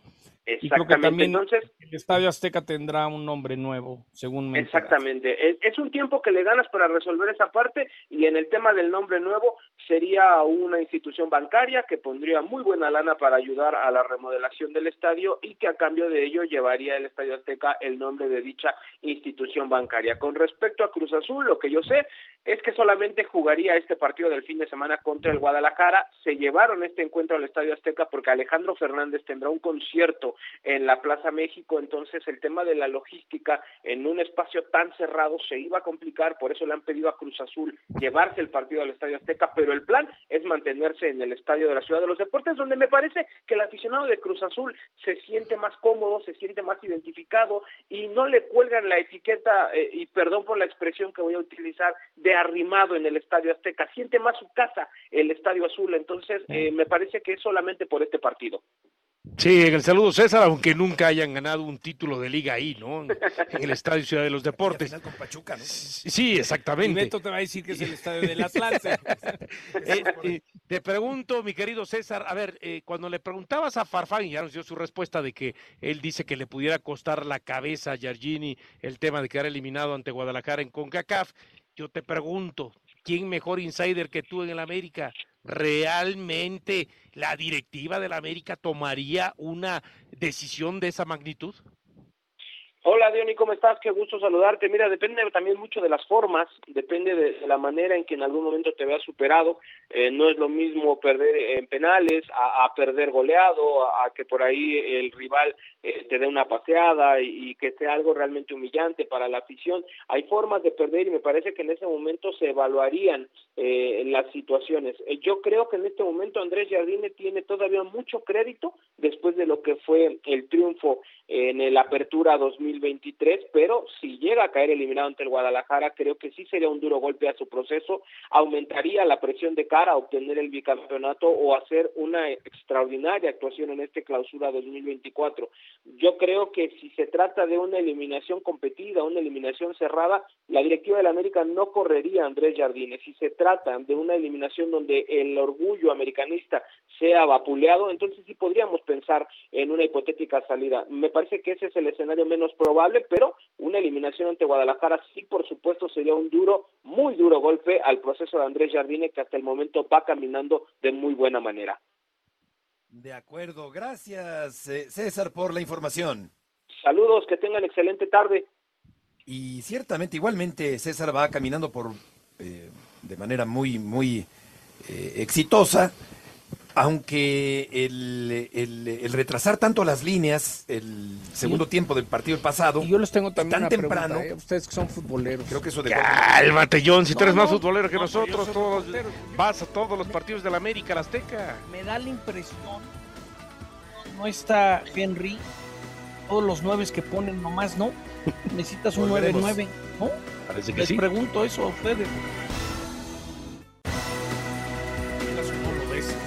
[0.61, 5.51] Y creo que también Entonces, el Estadio Azteca tendrá un nombre nuevo, según me Exactamente.
[5.51, 8.73] Es, es, un tiempo que le ganas para resolver esa parte y en el tema
[8.73, 13.91] del nombre nuevo sería una institución bancaria que pondría muy buena lana para ayudar a
[13.91, 17.99] la remodelación del estadio y que a cambio de ello llevaría el Estadio Azteca el
[17.99, 20.19] nombre de dicha institución bancaria.
[20.19, 22.07] Con respecto a Cruz Azul, lo que yo sé
[22.45, 26.07] es que solamente jugaría este partido del fin de semana contra el Guadalajara.
[26.25, 31.01] Se llevaron este encuentro al Estadio Azteca porque Alejandro Fernández tendrá un concierto en la
[31.01, 35.79] Plaza México, entonces el tema de la logística en un espacio tan cerrado se iba
[35.79, 39.17] a complicar, por eso le han pedido a Cruz Azul llevarse el partido al Estadio
[39.17, 42.57] Azteca, pero el plan es mantenerse en el Estadio de la Ciudad de los Deportes,
[42.57, 44.75] donde me parece que el aficionado de Cruz Azul
[45.05, 49.91] se siente más cómodo, se siente más identificado y no le cuelgan la etiqueta, eh,
[49.93, 53.89] y perdón por la expresión que voy a utilizar, de arrimado en el Estadio Azteca,
[53.95, 58.03] siente más su casa el Estadio Azul, entonces eh, me parece que es solamente por
[58.03, 58.63] este partido.
[59.37, 63.03] Sí, en el saludo César, aunque nunca hayan ganado un título de liga ahí, ¿no?
[63.03, 64.93] En el Estadio Ciudad de los Deportes.
[65.01, 65.65] Con Pachuca, ¿no?
[65.65, 67.01] Sí, exactamente.
[67.01, 68.91] Y Beto te va a decir que es el Estadio del Atlante.
[69.87, 74.25] eh, eh, te pregunto, mi querido César, a ver, eh, cuando le preguntabas a Farfán,
[74.25, 77.41] y ya nos dio su respuesta de que él dice que le pudiera costar la
[77.41, 81.33] cabeza a Giorgini el tema de quedar eliminado ante Guadalajara en CONCACAF,
[81.81, 85.15] yo te pregunto, ¿quién mejor insider que tú en el América?
[85.45, 91.55] ¿Realmente la directiva del América tomaría una decisión de esa magnitud?
[92.83, 93.79] Hola Diony, ¿cómo estás?
[93.81, 94.71] Qué gusto saludarte.
[94.71, 98.43] Mira, depende también mucho de las formas, depende de, la manera en que en algún
[98.43, 99.59] momento te veas superado.
[99.91, 104.43] Eh, no es lo mismo perder en penales a, a perder goleado, a, que por
[104.43, 109.05] ahí el rival eh, te dé una paseada y, y, que sea algo realmente humillante
[109.05, 109.85] para la afición.
[110.09, 114.31] Hay formas de perder y me parece que en ese momento se evaluarían eh, las
[114.33, 114.97] situaciones.
[115.07, 119.45] Eh, yo creo que en este momento Andrés Jardine tiene todavía mucho crédito después de
[119.45, 125.07] lo que fue el triunfo en el Apertura 2023, pero si llega a caer eliminado
[125.07, 129.21] ante el Guadalajara, creo que sí sería un duro golpe a su proceso, aumentaría la
[129.21, 134.51] presión de cara a obtener el bicampeonato o hacer una extraordinaria actuación en este clausura
[134.51, 135.49] 2024.
[135.99, 140.97] Yo creo que si se trata de una eliminación competida, una eliminación cerrada, la directiva
[140.97, 142.99] de la América no correría Andrés Jardine.
[143.05, 146.65] Si se trata de una eliminación donde el orgullo americanista
[146.99, 150.85] sea vapuleado, entonces sí podríamos pensar en una hipotética salida.
[150.91, 155.23] Me parece que ese es el escenario menos probable, pero una eliminación ante Guadalajara sí,
[155.23, 159.37] por supuesto, sería un duro, muy duro golpe al proceso de Andrés Jardine, que hasta
[159.37, 161.81] el momento va caminando de muy buena manera.
[162.89, 166.31] De acuerdo, gracias eh, César por la información.
[166.83, 168.47] Saludos, que tengan excelente tarde.
[169.27, 171.93] Y ciertamente, igualmente, César va caminando por
[172.39, 172.71] eh,
[173.03, 174.27] de manera muy, muy
[174.89, 175.93] eh, exitosa
[176.75, 181.71] aunque el, el, el, retrasar tanto las líneas, el segundo sí.
[181.71, 184.35] tiempo del partido pasado, y yo les tengo también tan una temprano, pregunta, ¿eh?
[184.35, 185.47] ustedes que son futboleros.
[185.49, 188.03] Creo que eso de Cálmate, John, si No, tú eres no, más futbolero que no,
[188.03, 188.85] nosotros, todos
[189.37, 191.57] vas a todos los partidos de la América, la Azteca.
[191.71, 192.83] Me da la impresión,
[194.17, 195.39] no está Henry,
[196.29, 197.91] todos los nueve que ponen nomás, ¿no?
[198.57, 199.43] Necesitas un Volveremos.
[199.43, 199.67] 9-9,
[199.99, 200.11] ¿no?
[200.47, 200.95] Parece que Les sí.
[200.95, 202.07] pregunto eso a ustedes.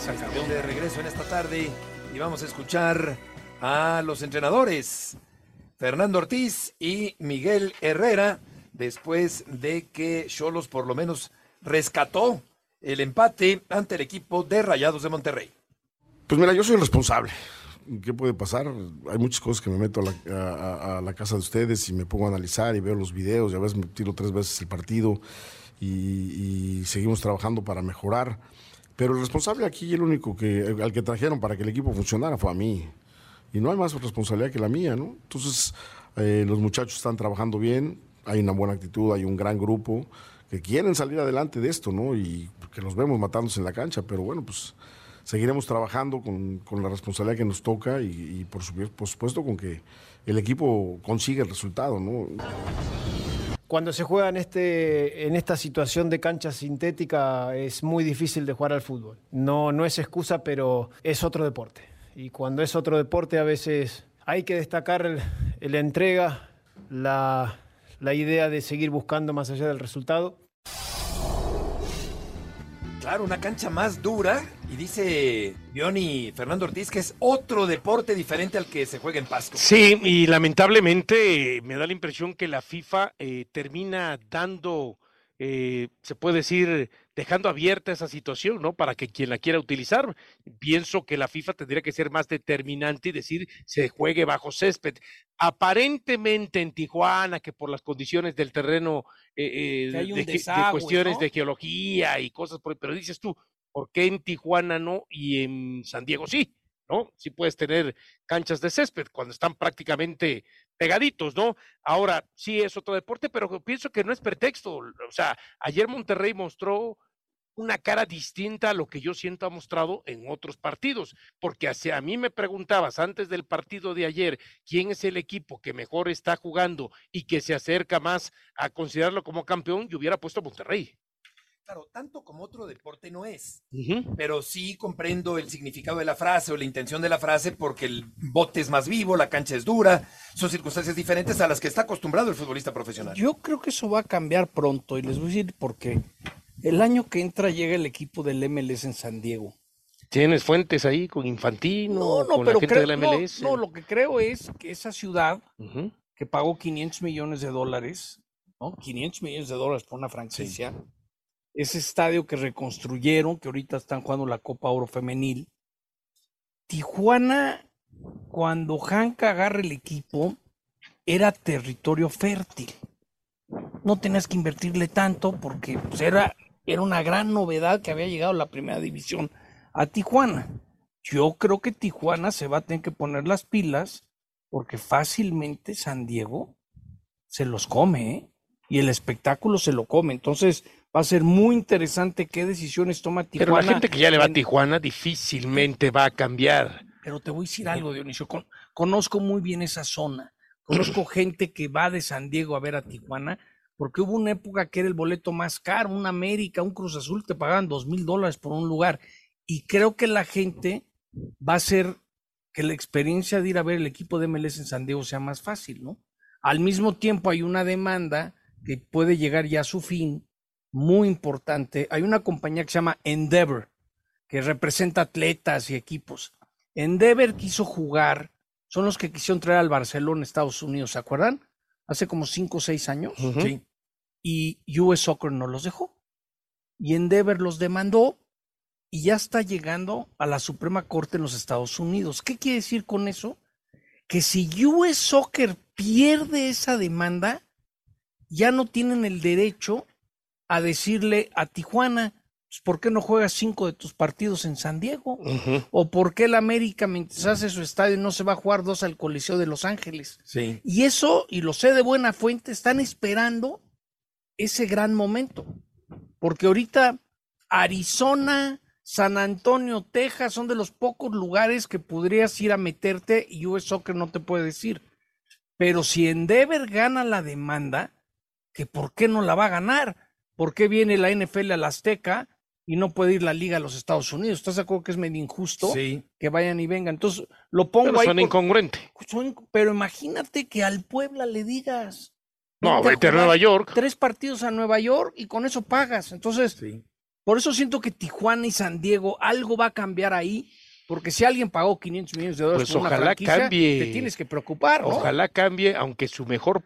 [0.04, 1.70] Estamos de regreso en esta tarde
[2.14, 3.18] y vamos a escuchar
[3.62, 5.16] a los entrenadores
[5.78, 8.42] Fernando Ortiz y Miguel Herrera
[8.74, 12.42] después de que Cholos por lo menos rescató
[12.82, 15.50] el empate ante el equipo de Rayados de Monterrey.
[16.28, 17.32] Pues mira, yo soy el responsable.
[18.02, 18.68] ¿Qué puede pasar?
[19.10, 22.30] Hay muchas cosas que me meto a la, casa de ustedes y me pongo a
[22.30, 25.22] analizar y veo los videos y a veces me tiro tres veces el partido
[25.80, 28.38] y seguimos trabajando para mejorar.
[28.96, 32.38] Pero el responsable aquí, el único que, al que trajeron para que el equipo funcionara
[32.38, 32.88] fue a mí.
[33.52, 35.16] Y no hay más responsabilidad que la mía, ¿no?
[35.24, 35.74] Entonces,
[36.16, 40.06] eh, los muchachos están trabajando bien, hay una buena actitud, hay un gran grupo
[40.50, 42.16] que quieren salir adelante de esto, ¿no?
[42.16, 44.76] Y que los vemos matándose en la cancha, pero bueno, pues
[45.24, 49.82] seguiremos trabajando con, con la responsabilidad que nos toca y, y por supuesto con que
[50.26, 52.28] el equipo consiga el resultado, ¿no?
[53.74, 58.54] Cuando se juega en, este, en esta situación de cancha sintética es muy difícil de
[58.54, 59.18] jugar al fútbol.
[59.32, 61.82] No, no es excusa, pero es otro deporte.
[62.16, 65.18] Y cuando es otro deporte a veces hay que destacar
[65.60, 66.52] la entrega,
[66.92, 67.58] la,
[68.00, 70.38] la idea de seguir buscando más allá del resultado.
[73.04, 74.42] Claro, una cancha más dura.
[74.72, 79.26] Y dice Bioni Fernando Ortiz que es otro deporte diferente al que se juega en
[79.26, 79.58] Pasco.
[79.58, 84.98] Sí, y lamentablemente me da la impresión que la FIFA eh, termina dando,
[85.40, 88.74] eh, se puede decir, dejando abierta esa situación, ¿no?
[88.74, 90.16] Para que quien la quiera utilizar.
[90.60, 94.96] Pienso que la FIFA tendría que ser más determinante y decir se juegue bajo césped.
[95.38, 100.42] Aparentemente en Tijuana, que por las condiciones del terreno, eh, eh, Que hay un de,
[100.72, 101.20] cuestiones ¿no?
[101.20, 103.36] de geología y cosas, por, pero dices tú,
[103.72, 106.56] ¿por qué en Tijuana no y en San Diego sí?
[106.90, 107.12] ¿No?
[107.16, 110.46] Sí puedes tener canchas de césped cuando están prácticamente
[110.78, 111.56] pegaditos, ¿no?
[111.84, 114.78] Ahora, sí es otro deporte, pero pienso que no es pretexto.
[114.78, 116.98] O sea, ayer Monterrey mostró
[117.56, 121.98] una cara distinta a lo que yo siento ha mostrado en otros partidos, porque hacia
[121.98, 126.10] a mí me preguntabas antes del partido de ayer quién es el equipo que mejor
[126.10, 130.44] está jugando y que se acerca más a considerarlo como campeón, yo hubiera puesto a
[130.44, 130.98] Monterrey.
[131.66, 133.64] Claro, tanto como otro deporte no es.
[134.18, 137.86] Pero sí comprendo el significado de la frase o la intención de la frase porque
[137.86, 141.70] el bote es más vivo, la cancha es dura, son circunstancias diferentes a las que
[141.70, 143.16] está acostumbrado el futbolista profesional.
[143.16, 146.02] Yo creo que eso va a cambiar pronto y les voy a decir por qué.
[146.62, 149.54] El año que entra llega el equipo del MLS en San Diego.
[150.10, 153.14] Tienes fuentes ahí con Infantino, No, no, con pero la gente creo, de la no,
[153.14, 153.42] MLS.
[153.42, 155.42] no, lo que creo es que esa ciudad
[156.16, 158.22] que pagó 500 millones de dólares,
[158.60, 158.76] ¿no?
[158.76, 160.74] 500 millones de dólares por una franquicia,
[161.54, 165.48] ese estadio que reconstruyeron, que ahorita están jugando la Copa Oro Femenil.
[166.68, 167.70] Tijuana,
[168.30, 170.36] cuando Hanka agarra el equipo,
[171.06, 172.72] era territorio fértil.
[173.84, 176.36] No tenías que invertirle tanto porque pues, era,
[176.66, 179.30] era una gran novedad que había llegado la primera división
[179.74, 180.48] a Tijuana.
[181.04, 184.04] Yo creo que Tijuana se va a tener que poner las pilas
[184.50, 186.56] porque fácilmente San Diego
[187.28, 188.30] se los come, ¿eh?
[188.70, 190.14] Y el espectáculo se lo come.
[190.14, 190.64] Entonces
[190.96, 193.46] va a ser muy interesante qué decisiones toma Tijuana.
[193.52, 196.86] Pero la gente que ya le va a Tijuana difícilmente va a cambiar.
[197.04, 198.28] pero te voy a decir algo, Dionisio.
[198.28, 200.34] con- conozco muy bien esa zona.
[200.64, 203.40] Conozco gente que va de San Diego a ver a Tijuana,
[203.76, 205.90] porque hubo una época que era el boleto más caro.
[205.90, 209.00] Un América, un Cruz Azul te pagaban dos mil dólares por un lugar.
[209.46, 211.98] Y creo que la gente va a hacer
[212.54, 215.20] que la experiencia de ir a ver el equipo de MLS en San Diego sea
[215.20, 215.98] más fácil, ¿no?
[216.42, 220.26] Al mismo tiempo hay una demanda que puede llegar ya a su fin,
[220.74, 221.88] muy importante.
[221.92, 223.70] Hay una compañía que se llama Endeavor,
[224.28, 226.34] que representa atletas y equipos.
[226.76, 228.32] Endeavor quiso jugar,
[228.68, 231.48] son los que quisieron traer al Barcelona, Estados Unidos, ¿se acuerdan?
[231.88, 233.14] Hace como cinco o seis años.
[233.42, 233.62] Sí.
[234.24, 235.96] Y US Soccer no los dejó.
[236.80, 238.18] Y Endeavor los demandó
[238.90, 242.24] y ya está llegando a la Suprema Corte en los Estados Unidos.
[242.24, 243.38] ¿Qué quiere decir con eso?
[244.08, 247.46] Que si US Soccer pierde esa demanda,
[248.28, 249.86] ya no tienen el derecho
[250.54, 252.14] a decirle a Tijuana,
[252.48, 255.18] pues, ¿por qué no juegas cinco de tus partidos en San Diego?
[255.72, 258.84] ¿O por qué el América, mientras hace su estadio, no se va a jugar dos
[258.84, 260.20] al Coliseo de Los Ángeles?
[260.24, 260.62] Sí.
[260.64, 263.64] Y eso, y lo sé de buena fuente, están esperando
[264.38, 265.44] ese gran momento.
[266.20, 267.00] Porque ahorita
[267.50, 273.48] Arizona, San Antonio, Texas son de los pocos lugares que podrías ir a meterte y
[273.48, 274.84] US Soccer no te puede decir.
[275.58, 277.96] Pero si Endeavor gana la demanda,
[278.54, 280.03] que por qué no la va a ganar?
[280.36, 282.28] ¿Por qué viene la NFL a la Azteca
[282.66, 284.40] y no puede ir la liga a los Estados Unidos?
[284.40, 286.04] ¿Estás de acuerdo que es medio injusto Sí.
[286.20, 286.96] que vayan y vengan?
[286.96, 288.06] Entonces, lo pongo Pero ahí.
[288.06, 288.80] suena por- incongruente.
[289.08, 292.14] son- pero imagínate que al Puebla le digas.
[292.62, 293.72] No, "Vente vete a Nueva York".
[293.76, 296.12] Tres partidos a Nueva York y con eso pagas.
[296.14, 296.58] Entonces,
[297.26, 300.50] por eso siento que Tijuana y San Diego, algo va a cambiar ahí.
[300.88, 303.80] Porque si alguien pagó 500 millones de dólares Pues por una ojalá franquicia, cambie.
[303.80, 304.88] te tienes que preocupar, ¿no?
[304.90, 306.64] Ojalá cambie, aunque su mejor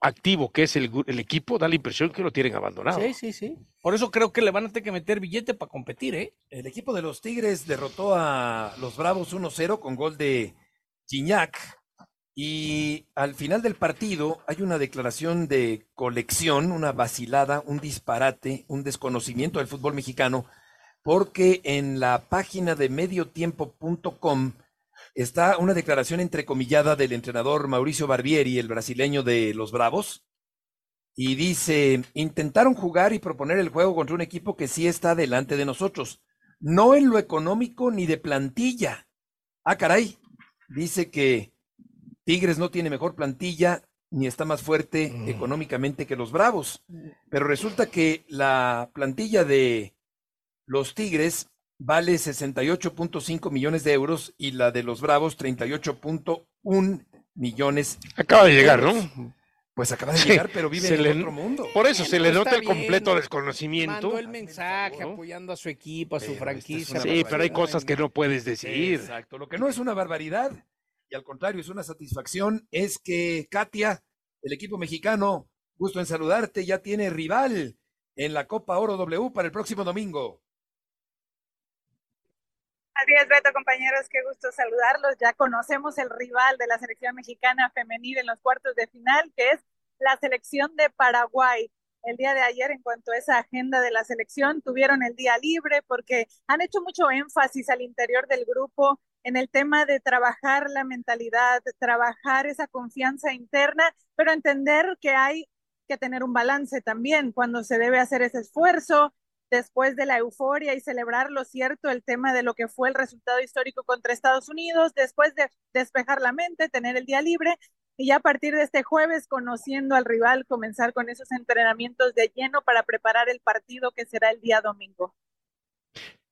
[0.00, 3.00] activo que es el, el, equipo, da la impresión que lo tienen abandonado.
[3.00, 3.58] Sí, sí, sí.
[3.82, 6.34] Por eso creo que le van a tener que meter billete para competir, ¿eh?
[6.50, 10.54] El equipo de los Tigres derrotó a los Bravos 1-0 con gol de
[11.06, 11.58] Gignac.
[12.34, 18.82] Y al final del partido hay una declaración de colección, una vacilada, un disparate, un
[18.82, 20.44] desconocimiento del fútbol mexicano,
[21.02, 24.52] porque en la página de mediotiempo.com
[25.16, 30.26] está una declaración entrecomillada del entrenador Mauricio Barbieri, el brasileño de los Bravos,
[31.14, 35.56] y dice, intentaron jugar y proponer el juego contra un equipo que sí está delante
[35.56, 36.22] de nosotros,
[36.60, 39.08] no en lo económico ni de plantilla.
[39.64, 40.18] Ah, caray,
[40.68, 41.54] dice que
[42.24, 45.28] Tigres no tiene mejor plantilla ni está más fuerte mm.
[45.30, 46.84] económicamente que los Bravos,
[47.30, 49.96] pero resulta que la plantilla de
[50.66, 51.48] los Tigres
[51.78, 57.98] vale 68.5 millones de euros y la de los Bravos 38.1 millones.
[58.16, 59.34] Acaba de llegar, ¿no?
[59.74, 61.66] Pues acaba de llegar, pero vive en otro mundo.
[61.74, 63.92] Por eso se le nota el completo desconocimiento.
[63.92, 66.98] Mandó el mensaje apoyando a su equipo, a su franquicia.
[67.00, 68.94] Sí, pero hay cosas que no puedes decir.
[68.94, 69.36] Exacto.
[69.36, 70.50] Lo que no es una barbaridad
[71.10, 74.02] y al contrario es una satisfacción es que Katia,
[74.42, 77.76] el equipo mexicano, gusto en saludarte, ya tiene rival
[78.16, 80.42] en la Copa Oro W para el próximo domingo.
[83.02, 85.16] Así es, Beto, compañeros, qué gusto saludarlos.
[85.20, 89.50] Ya conocemos el rival de la selección mexicana femenil en los cuartos de final, que
[89.50, 89.60] es
[89.98, 91.70] la selección de Paraguay.
[92.04, 95.36] El día de ayer, en cuanto a esa agenda de la selección, tuvieron el día
[95.38, 100.70] libre porque han hecho mucho énfasis al interior del grupo en el tema de trabajar
[100.70, 103.84] la mentalidad, trabajar esa confianza interna,
[104.14, 105.48] pero entender que hay
[105.88, 109.12] que tener un balance también cuando se debe hacer ese esfuerzo,
[109.50, 112.94] después de la euforia y celebrar lo cierto, el tema de lo que fue el
[112.94, 117.56] resultado histórico contra Estados Unidos, después de despejar la mente, tener el día libre
[117.96, 122.30] y ya a partir de este jueves, conociendo al rival, comenzar con esos entrenamientos de
[122.34, 125.14] lleno para preparar el partido que será el día domingo.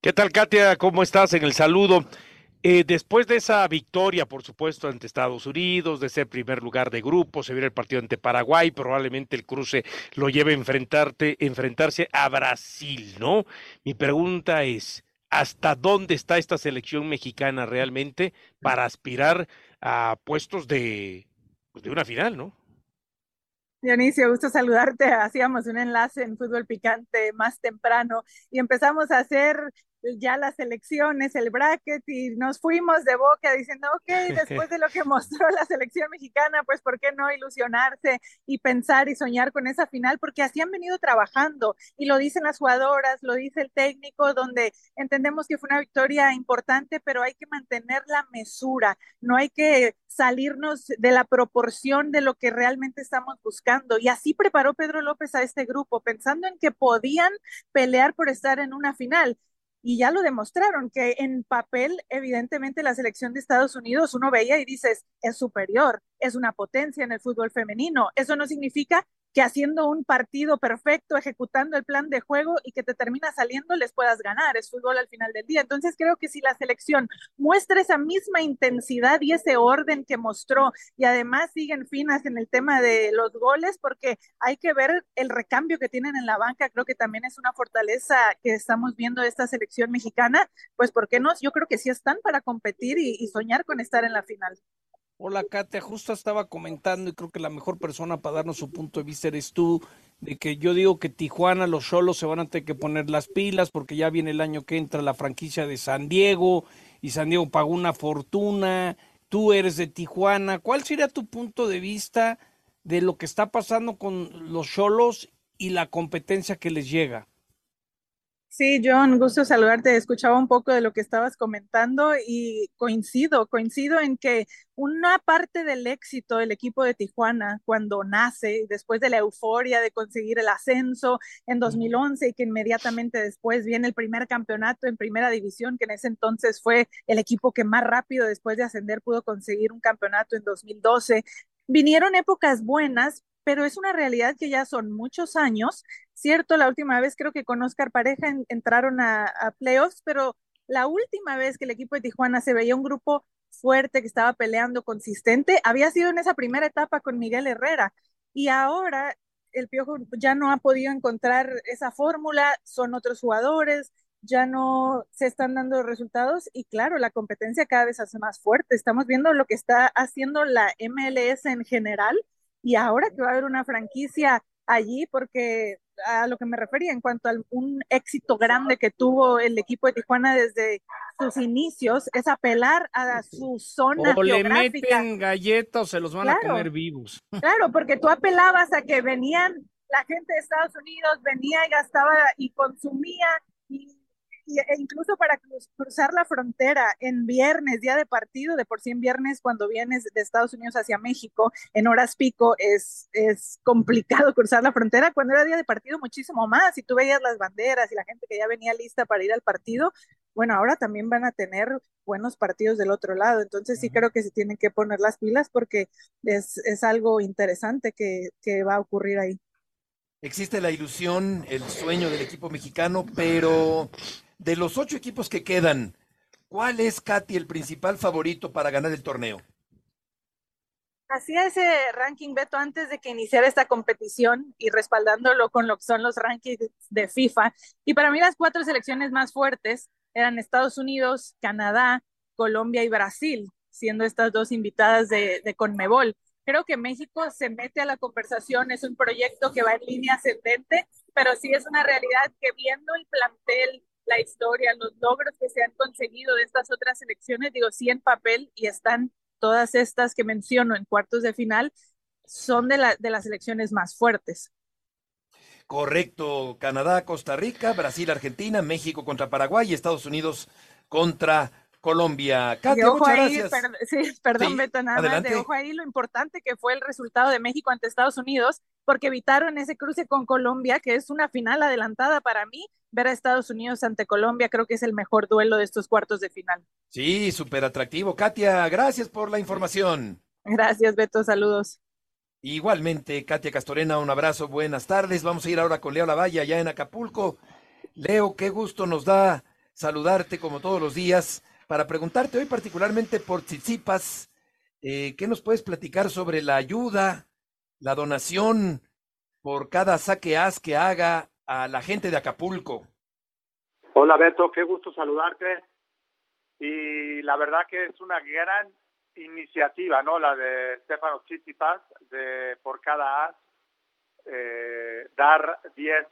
[0.02, 0.76] ¿Qué tal, Katia?
[0.76, 1.32] ¿Cómo estás?
[1.32, 2.04] En el saludo.
[2.66, 7.02] Eh, después de esa victoria, por supuesto, ante Estados Unidos, de ser primer lugar de
[7.02, 9.84] grupo, se viene el partido ante Paraguay, probablemente el cruce
[10.14, 13.44] lo lleve a enfrentarse a Brasil, ¿no?
[13.84, 19.46] Mi pregunta es, ¿hasta dónde está esta selección mexicana realmente para aspirar
[19.82, 21.26] a puestos de,
[21.70, 22.56] pues, de una final, ¿no?
[23.82, 25.04] Dionisio, gusto saludarte.
[25.12, 29.58] Hacíamos un enlace en fútbol picante más temprano y empezamos a hacer
[30.18, 34.06] ya las elecciones, el bracket y nos fuimos de boca diciendo, ok,
[34.48, 39.08] después de lo que mostró la selección mexicana, pues ¿por qué no ilusionarse y pensar
[39.08, 40.18] y soñar con esa final?
[40.18, 44.72] Porque así han venido trabajando y lo dicen las jugadoras, lo dice el técnico, donde
[44.96, 49.96] entendemos que fue una victoria importante, pero hay que mantener la mesura, no hay que
[50.06, 53.98] salirnos de la proporción de lo que realmente estamos buscando.
[53.98, 57.32] Y así preparó Pedro López a este grupo, pensando en que podían
[57.72, 59.38] pelear por estar en una final
[59.86, 64.58] y ya lo demostraron, que en papel, evidentemente, la selección de Estados Unidos uno veía
[64.58, 68.08] y dices, es superior, es una potencia en el fútbol femenino.
[68.16, 72.84] Eso no significa que haciendo un partido perfecto, ejecutando el plan de juego y que
[72.84, 74.56] te termina saliendo, les puedas ganar.
[74.56, 75.60] Es fútbol al final del día.
[75.60, 80.72] Entonces creo que si la selección muestra esa misma intensidad y ese orden que mostró
[80.96, 85.28] y además siguen finas en el tema de los goles, porque hay que ver el
[85.28, 89.22] recambio que tienen en la banca, creo que también es una fortaleza que estamos viendo
[89.22, 91.30] esta selección mexicana, pues ¿por qué no?
[91.42, 94.58] Yo creo que sí están para competir y soñar con estar en la final.
[95.16, 95.80] Hola, Katia.
[95.80, 99.28] Justo estaba comentando y creo que la mejor persona para darnos su punto de vista
[99.28, 99.80] eres tú,
[100.20, 103.28] de que yo digo que Tijuana, los solos se van a tener que poner las
[103.28, 106.64] pilas porque ya viene el año que entra la franquicia de San Diego
[107.00, 108.96] y San Diego pagó una fortuna.
[109.28, 110.58] Tú eres de Tijuana.
[110.58, 112.40] ¿Cuál sería tu punto de vista
[112.82, 117.28] de lo que está pasando con los solos y la competencia que les llega?
[118.56, 119.96] Sí, John, gusto saludarte.
[119.96, 124.46] Escuchaba un poco de lo que estabas comentando y coincido, coincido en que
[124.76, 129.90] una parte del éxito del equipo de Tijuana cuando nace, después de la euforia de
[129.90, 135.30] conseguir el ascenso en 2011 y que inmediatamente después viene el primer campeonato en primera
[135.30, 139.24] división, que en ese entonces fue el equipo que más rápido después de ascender pudo
[139.24, 141.24] conseguir un campeonato en 2012.
[141.66, 145.84] Vinieron épocas buenas, pero es una realidad que ya son muchos años.
[146.14, 150.36] Cierto, la última vez creo que con Oscar Pareja entraron a, a, playoffs, pero
[150.66, 154.32] la última vez que el equipo de Tijuana se veía un grupo fuerte que estaba
[154.34, 157.94] peleando consistente había sido en esa primera etapa con Miguel Herrera.
[158.32, 159.16] Y ahora
[159.52, 163.92] el Piojo ya no ha podido encontrar esa fórmula, son otros jugadores,
[164.22, 168.74] ya no se están dando resultados y claro, la competencia cada vez hace más fuerte.
[168.74, 172.16] Estamos viendo lo que está haciendo la MLS en general
[172.64, 176.90] y ahora que va a haber una franquicia allí, porque a lo que me refería
[176.92, 180.82] en cuanto a un éxito grande que tuvo el equipo de Tijuana desde
[181.20, 184.98] sus inicios, es apelar a su zona o le geográfica.
[185.02, 186.54] meten galletas o se los van a Claro.
[186.54, 187.20] comer vivos.
[187.44, 189.54] Claro, porque tú apelabas a que venían
[189.90, 193.28] la gente de Estados Unidos, venía y gastaba y consumía,
[193.68, 193.96] y-
[194.46, 198.90] e incluso para cruz- cruzar la frontera en viernes, día de partido, de por sí
[198.90, 204.34] en viernes cuando vienes de Estados Unidos hacia México, en horas pico es, es complicado
[204.34, 207.90] cruzar la frontera, cuando era día de partido muchísimo más, y tú veías las banderas
[207.92, 209.92] y la gente que ya venía lista para ir al partido,
[210.34, 211.68] bueno, ahora también van a tener
[212.04, 215.48] buenos partidos del otro lado, entonces sí creo que se tienen que poner las pilas
[215.50, 215.88] porque
[216.24, 219.38] es, es algo interesante que, que va a ocurrir ahí.
[220.22, 223.90] Existe la ilusión, el sueño del equipo mexicano, pero
[224.44, 225.96] de los ocho equipos que quedan,
[226.48, 229.40] ¿cuál es, Katy, el principal favorito para ganar el torneo?
[231.08, 235.84] Hacía ese ranking, Beto, antes de que iniciara esta competición y respaldándolo con lo que
[235.84, 236.58] son los rankings
[236.90, 237.54] de FIFA.
[237.86, 242.02] Y para mí las cuatro selecciones más fuertes eran Estados Unidos, Canadá,
[242.36, 246.14] Colombia y Brasil, siendo estas dos invitadas de, de Conmebol.
[246.44, 250.14] Creo que México se mete a la conversación, es un proyecto que va en línea
[250.14, 255.48] ascendente, pero sí es una realidad que viendo el plantel, la historia, los logros que
[255.48, 260.14] se han conseguido de estas otras selecciones, digo, sí en papel y están todas estas
[260.14, 261.72] que menciono en cuartos de final,
[262.24, 264.52] son de, la, de las selecciones más fuertes.
[265.66, 270.48] Correcto, Canadá, Costa Rica, Brasil, Argentina, México contra Paraguay y Estados Unidos
[270.88, 272.58] contra Colombia.
[272.60, 273.50] Katia, ojo muchas ahí, gracias.
[273.62, 276.80] per- sí, perdón, Sí, Beto, nada más de ojo ahí lo importante que fue el
[276.80, 281.28] resultado de México ante Estados Unidos, porque evitaron ese cruce con Colombia, que es una
[281.28, 282.66] final adelantada para mí.
[282.90, 286.20] Ver a Estados Unidos ante Colombia creo que es el mejor duelo de estos cuartos
[286.20, 286.64] de final.
[286.88, 288.16] Sí, súper atractivo.
[288.16, 290.22] Katia, gracias por la información.
[290.44, 291.80] Gracias, Beto, saludos.
[292.42, 295.22] Igualmente, Katia Castorena, un abrazo, buenas tardes.
[295.22, 297.38] Vamos a ir ahora con Leo Lavalle allá en Acapulco.
[297.94, 303.42] Leo, qué gusto nos da saludarte como todos los días para preguntarte hoy particularmente por
[303.42, 304.30] Tsitsipas.
[304.82, 307.26] Eh, ¿Qué nos puedes platicar sobre la ayuda,
[307.80, 308.82] la donación
[309.42, 312.86] por cada saque as que haga a la gente de Acapulco?
[313.94, 315.64] Hola Beto, qué gusto saludarte.
[316.58, 318.72] Y la verdad que es una gran
[319.16, 320.18] iniciativa, ¿no?
[320.18, 323.36] La de Stefano Tsitsipas, de por cada as
[324.26, 326.06] eh, dar 10,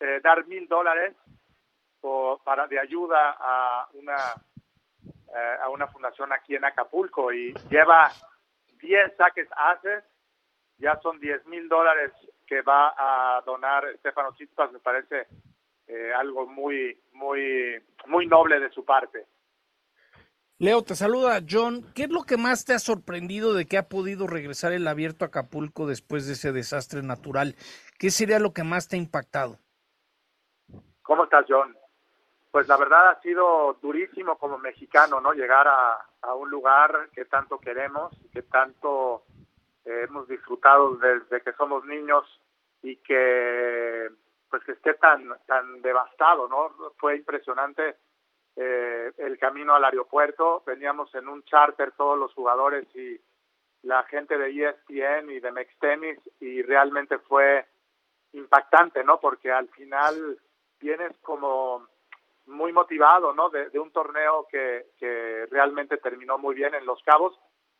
[0.00, 1.14] eh, dar mil dólares
[2.44, 4.16] para de ayuda a una
[5.34, 8.10] eh, a una fundación aquí en Acapulco y lleva
[8.80, 10.04] 10 saques haces,
[10.78, 12.12] ya son 10 mil dólares
[12.46, 15.26] que va a donar Stefano Tsitsipas, me parece
[15.86, 19.26] eh, algo muy, muy, muy noble de su parte.
[20.58, 21.82] Leo, te saluda John.
[21.94, 25.24] ¿Qué es lo que más te ha sorprendido de que ha podido regresar el abierto
[25.24, 27.56] a Acapulco después de ese desastre natural?
[27.98, 29.58] ¿Qué sería lo que más te ha impactado?
[31.02, 31.76] ¿Cómo estás, John?
[32.52, 35.32] Pues la verdad ha sido durísimo como mexicano, ¿no?
[35.32, 39.24] Llegar a, un lugar que tanto queremos, que tanto
[39.86, 42.24] eh, hemos disfrutado desde que somos niños
[42.82, 44.08] y que
[44.50, 46.92] pues que esté tan tan devastado, ¿no?
[46.98, 47.96] Fue impresionante
[48.56, 50.62] eh, el camino al aeropuerto.
[50.66, 53.18] Veníamos en un charter todos los jugadores y
[53.82, 57.64] la gente de ESPN y de Mextenis y realmente fue
[58.34, 59.20] impactante, ¿no?
[59.20, 60.38] Porque al final
[60.80, 61.88] vienes como
[62.46, 63.50] muy motivado, ¿no?
[63.50, 67.38] De, de un torneo que, que realmente terminó muy bien en Los Cabos,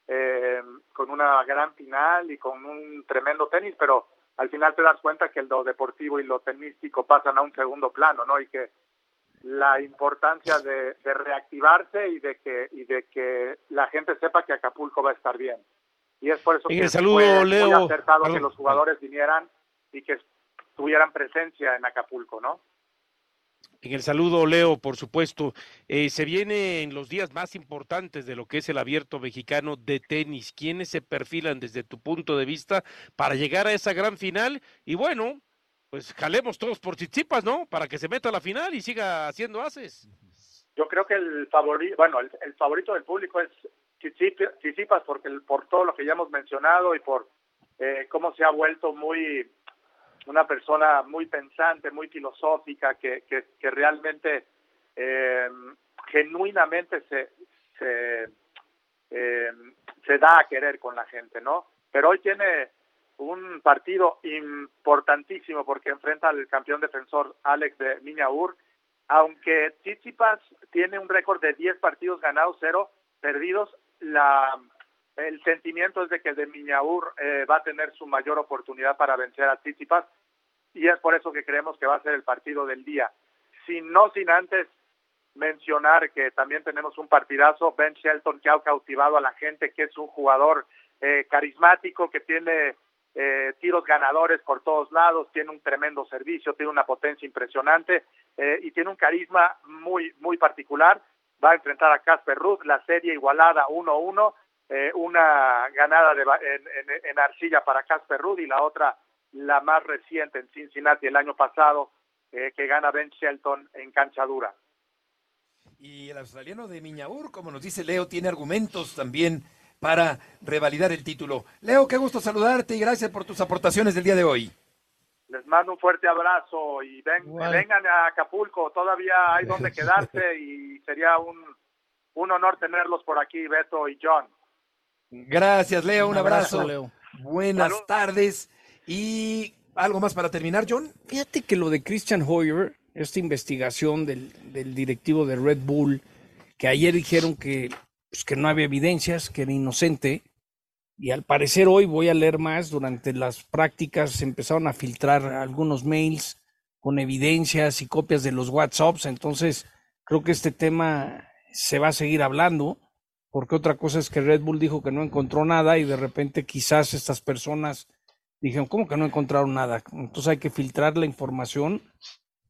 [0.08, 4.06] eh, con una gran final y con un tremendo tenis, pero
[4.36, 7.90] al final te das cuenta que lo deportivo y lo tenístico pasan a un segundo
[7.90, 8.40] plano, ¿no?
[8.40, 8.70] Y que
[9.42, 14.52] la importancia de, de reactivarse y de que y de que la gente sepa que
[14.52, 15.58] Acapulco va a estar bien.
[16.20, 18.36] Y es por eso que saludo, fue muy acertado Perdón.
[18.36, 19.48] que los jugadores vinieran
[19.92, 20.18] y que
[20.76, 22.60] tuvieran presencia en Acapulco, ¿no?
[23.84, 25.54] En el saludo, Leo, por supuesto.
[25.88, 29.74] Eh, se viene en los días más importantes de lo que es el abierto mexicano
[29.74, 30.52] de tenis.
[30.52, 32.84] ¿Quiénes se perfilan desde tu punto de vista
[33.16, 34.62] para llegar a esa gran final?
[34.84, 35.40] Y bueno,
[35.90, 37.66] pues jalemos todos por Chichipas, ¿no?
[37.66, 40.08] Para que se meta a la final y siga haciendo haces.
[40.76, 43.50] Yo creo que el favorito, bueno, el, favorito del público es
[43.98, 47.28] Tsitsipas porque el- por todo lo que ya hemos mencionado y por
[47.80, 49.50] eh, cómo se ha vuelto muy
[50.26, 54.46] una persona muy pensante, muy filosófica, que, que, que realmente
[54.96, 55.48] eh,
[56.06, 57.30] genuinamente se,
[57.78, 58.28] se,
[59.10, 59.52] eh,
[60.06, 61.66] se da a querer con la gente, ¿no?
[61.90, 62.70] Pero hoy tiene
[63.18, 68.56] un partido importantísimo porque enfrenta al campeón defensor Alex de Miñaur,
[69.08, 74.58] aunque Tsitsipas tiene un récord de 10 partidos ganados, 0 perdidos, la,
[75.16, 79.16] el sentimiento es de que de Miñaur eh, va a tener su mayor oportunidad para
[79.16, 80.04] vencer a Tsitsipas
[80.74, 83.10] y es por eso que creemos que va a ser el partido del día.
[83.66, 84.68] Sin, no sin antes
[85.34, 89.84] mencionar que también tenemos un partidazo, Ben Shelton que ha cautivado a la gente, que
[89.84, 90.66] es un jugador
[91.00, 92.74] eh, carismático, que tiene
[93.14, 98.04] eh, tiros ganadores por todos lados, tiene un tremendo servicio, tiene una potencia impresionante
[98.36, 101.00] eh, y tiene un carisma muy, muy particular.
[101.42, 104.32] Va a enfrentar a Casper Ruth, la serie igualada 1-1,
[104.68, 108.96] eh, una ganada de, en, en, en, arcilla para Casper Ruth y la otra,
[109.32, 111.90] la más reciente en Cincinnati el año pasado,
[112.32, 114.54] eh, que gana Ben Shelton en cancha dura.
[115.78, 119.42] Y el australiano de Miñaur, como nos dice Leo, tiene argumentos también
[119.80, 121.44] para revalidar el título.
[121.60, 124.50] Leo, qué gusto saludarte y gracias por tus aportaciones del día de hoy.
[125.28, 130.78] Les mando un fuerte abrazo y ven, vengan a Acapulco, todavía hay donde quedarse y
[130.80, 131.36] sería un,
[132.14, 134.26] un honor tenerlos por aquí, Beto y John.
[135.12, 136.60] Gracias, Leo, un, un abrazo.
[136.60, 136.68] abrazo.
[136.68, 136.92] Leo.
[137.22, 137.84] Buenas Salud.
[137.86, 138.48] tardes
[138.86, 140.92] y algo más para terminar, John.
[141.06, 146.02] Fíjate que lo de Christian Hoyer, esta investigación del, del directivo de Red Bull,
[146.58, 147.68] que ayer dijeron que
[148.10, 150.22] pues, que no había evidencias, que era inocente.
[150.98, 155.24] Y al parecer hoy voy a leer más, durante las prácticas se empezaron a filtrar
[155.24, 156.38] algunos mails
[156.78, 159.66] con evidencias y copias de los WhatsApps, entonces
[160.04, 162.78] creo que este tema se va a seguir hablando,
[163.32, 166.44] porque otra cosa es que Red Bull dijo que no encontró nada y de repente
[166.44, 167.88] quizás estas personas
[168.40, 169.82] dijeron, ¿cómo que no encontraron nada?
[169.92, 171.82] Entonces hay que filtrar la información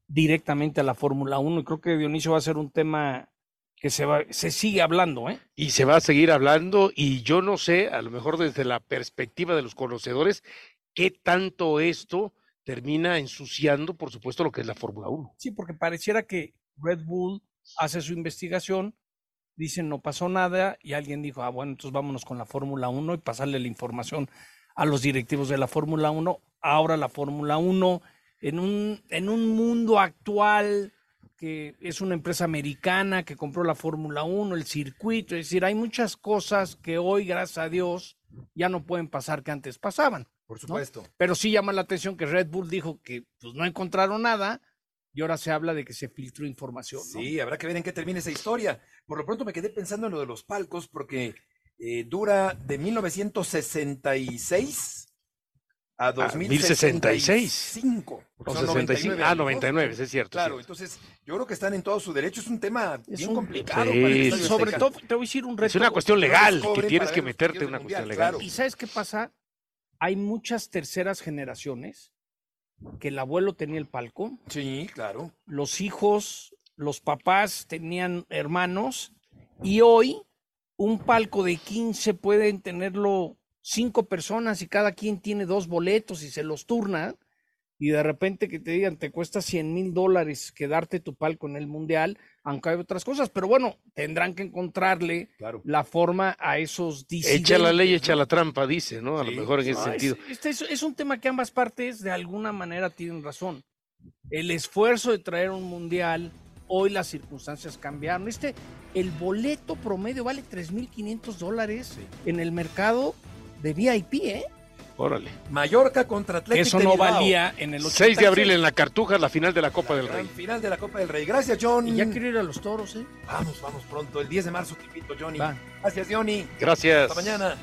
[0.08, 3.30] directamente a la Fórmula 1 y creo que Dionisio va a ser un tema
[3.76, 5.40] que se, va, se sigue hablando, ¿eh?
[5.54, 8.78] Y se va a seguir hablando, y yo no sé, a lo mejor desde la
[8.78, 10.44] perspectiva de los conocedores,
[10.94, 12.32] qué tanto esto
[12.64, 15.34] termina ensuciando, por supuesto, lo que es la Fórmula 1.
[15.36, 17.42] Sí, porque pareciera que Red Bull
[17.76, 18.94] hace su investigación,
[19.56, 23.14] dicen no pasó nada, y alguien dijo, ah, bueno, entonces vámonos con la Fórmula 1
[23.14, 24.28] y pasarle la información
[24.74, 26.40] a los directivos de la Fórmula 1.
[26.60, 28.02] Ahora la Fórmula 1,
[28.40, 30.92] en un, en un mundo actual
[31.36, 35.74] que es una empresa americana que compró la Fórmula 1, el circuito, es decir, hay
[35.74, 38.16] muchas cosas que hoy, gracias a Dios,
[38.54, 40.28] ya no pueden pasar que antes pasaban.
[40.46, 41.02] Por supuesto.
[41.02, 41.08] ¿no?
[41.16, 44.60] Pero sí llama la atención que Red Bull dijo que pues, no encontraron nada
[45.14, 47.02] y ahora se habla de que se filtró información.
[47.12, 47.20] ¿no?
[47.20, 48.80] Sí, habrá que ver en qué termina esa historia.
[49.06, 51.34] Por lo pronto me quedé pensando en lo de los palcos porque
[51.78, 55.08] eh, dura de 1966
[55.98, 58.24] a 2065.
[58.38, 59.16] O 65.
[59.22, 60.30] Ah, 99, es cierto.
[60.30, 60.72] Claro, cierto.
[60.72, 62.40] entonces yo creo que están en todo su derecho.
[62.40, 63.92] Es un tema es bien un, complicado.
[63.92, 65.66] Sí, sí, sobre todo, te voy a decir un reto.
[65.66, 68.30] Es una cuestión legal, que tienes que meterte en una cuestión legal.
[68.30, 68.44] Claro.
[68.44, 69.32] ¿Y sabes qué pasa?
[69.98, 72.11] Hay muchas terceras generaciones
[72.98, 74.38] que el abuelo tenía el palco.
[74.48, 75.32] Sí, claro.
[75.46, 79.12] Los hijos, los papás tenían hermanos
[79.62, 80.22] y hoy
[80.76, 86.30] un palco de 15 pueden tenerlo cinco personas y cada quien tiene dos boletos y
[86.30, 87.14] se los turna
[87.82, 91.56] y de repente que te digan te cuesta 100 mil dólares quedarte tu palco en
[91.56, 95.62] el mundial, aunque hay otras cosas, pero bueno, tendrán que encontrarle claro.
[95.64, 97.50] la forma a esos disidentes.
[97.50, 99.18] Echa la ley, echa la trampa, dice, ¿no?
[99.18, 100.16] A sí, lo mejor en ese sentido.
[100.30, 103.64] Es, es, es, un tema que ambas partes de alguna manera tienen razón.
[104.30, 106.30] El esfuerzo de traer un mundial,
[106.68, 108.28] hoy las circunstancias cambiaron.
[108.28, 108.54] Este,
[108.94, 112.30] el boleto promedio vale 3.500 dólares sí.
[112.30, 113.16] en el mercado
[113.60, 114.44] de VIP, ¿eh?
[115.02, 115.32] Órale.
[115.50, 116.62] Mallorca contra Atlético.
[116.62, 117.92] Eso no valía en el 86.
[117.96, 120.30] 6 de abril en la Cartuja, la final de la Copa del Rey.
[120.36, 121.24] Final de la Copa del Rey.
[121.24, 121.88] Gracias, John.
[121.88, 123.04] Y ya quiero ir a los toros, ¿eh?
[123.26, 124.20] Vamos, vamos pronto.
[124.20, 125.40] El 10 de marzo te invito, Johnny.
[125.40, 125.56] Va.
[125.80, 126.46] Gracias, Johnny.
[126.60, 127.10] Gracias.
[127.10, 127.56] Hasta mañana.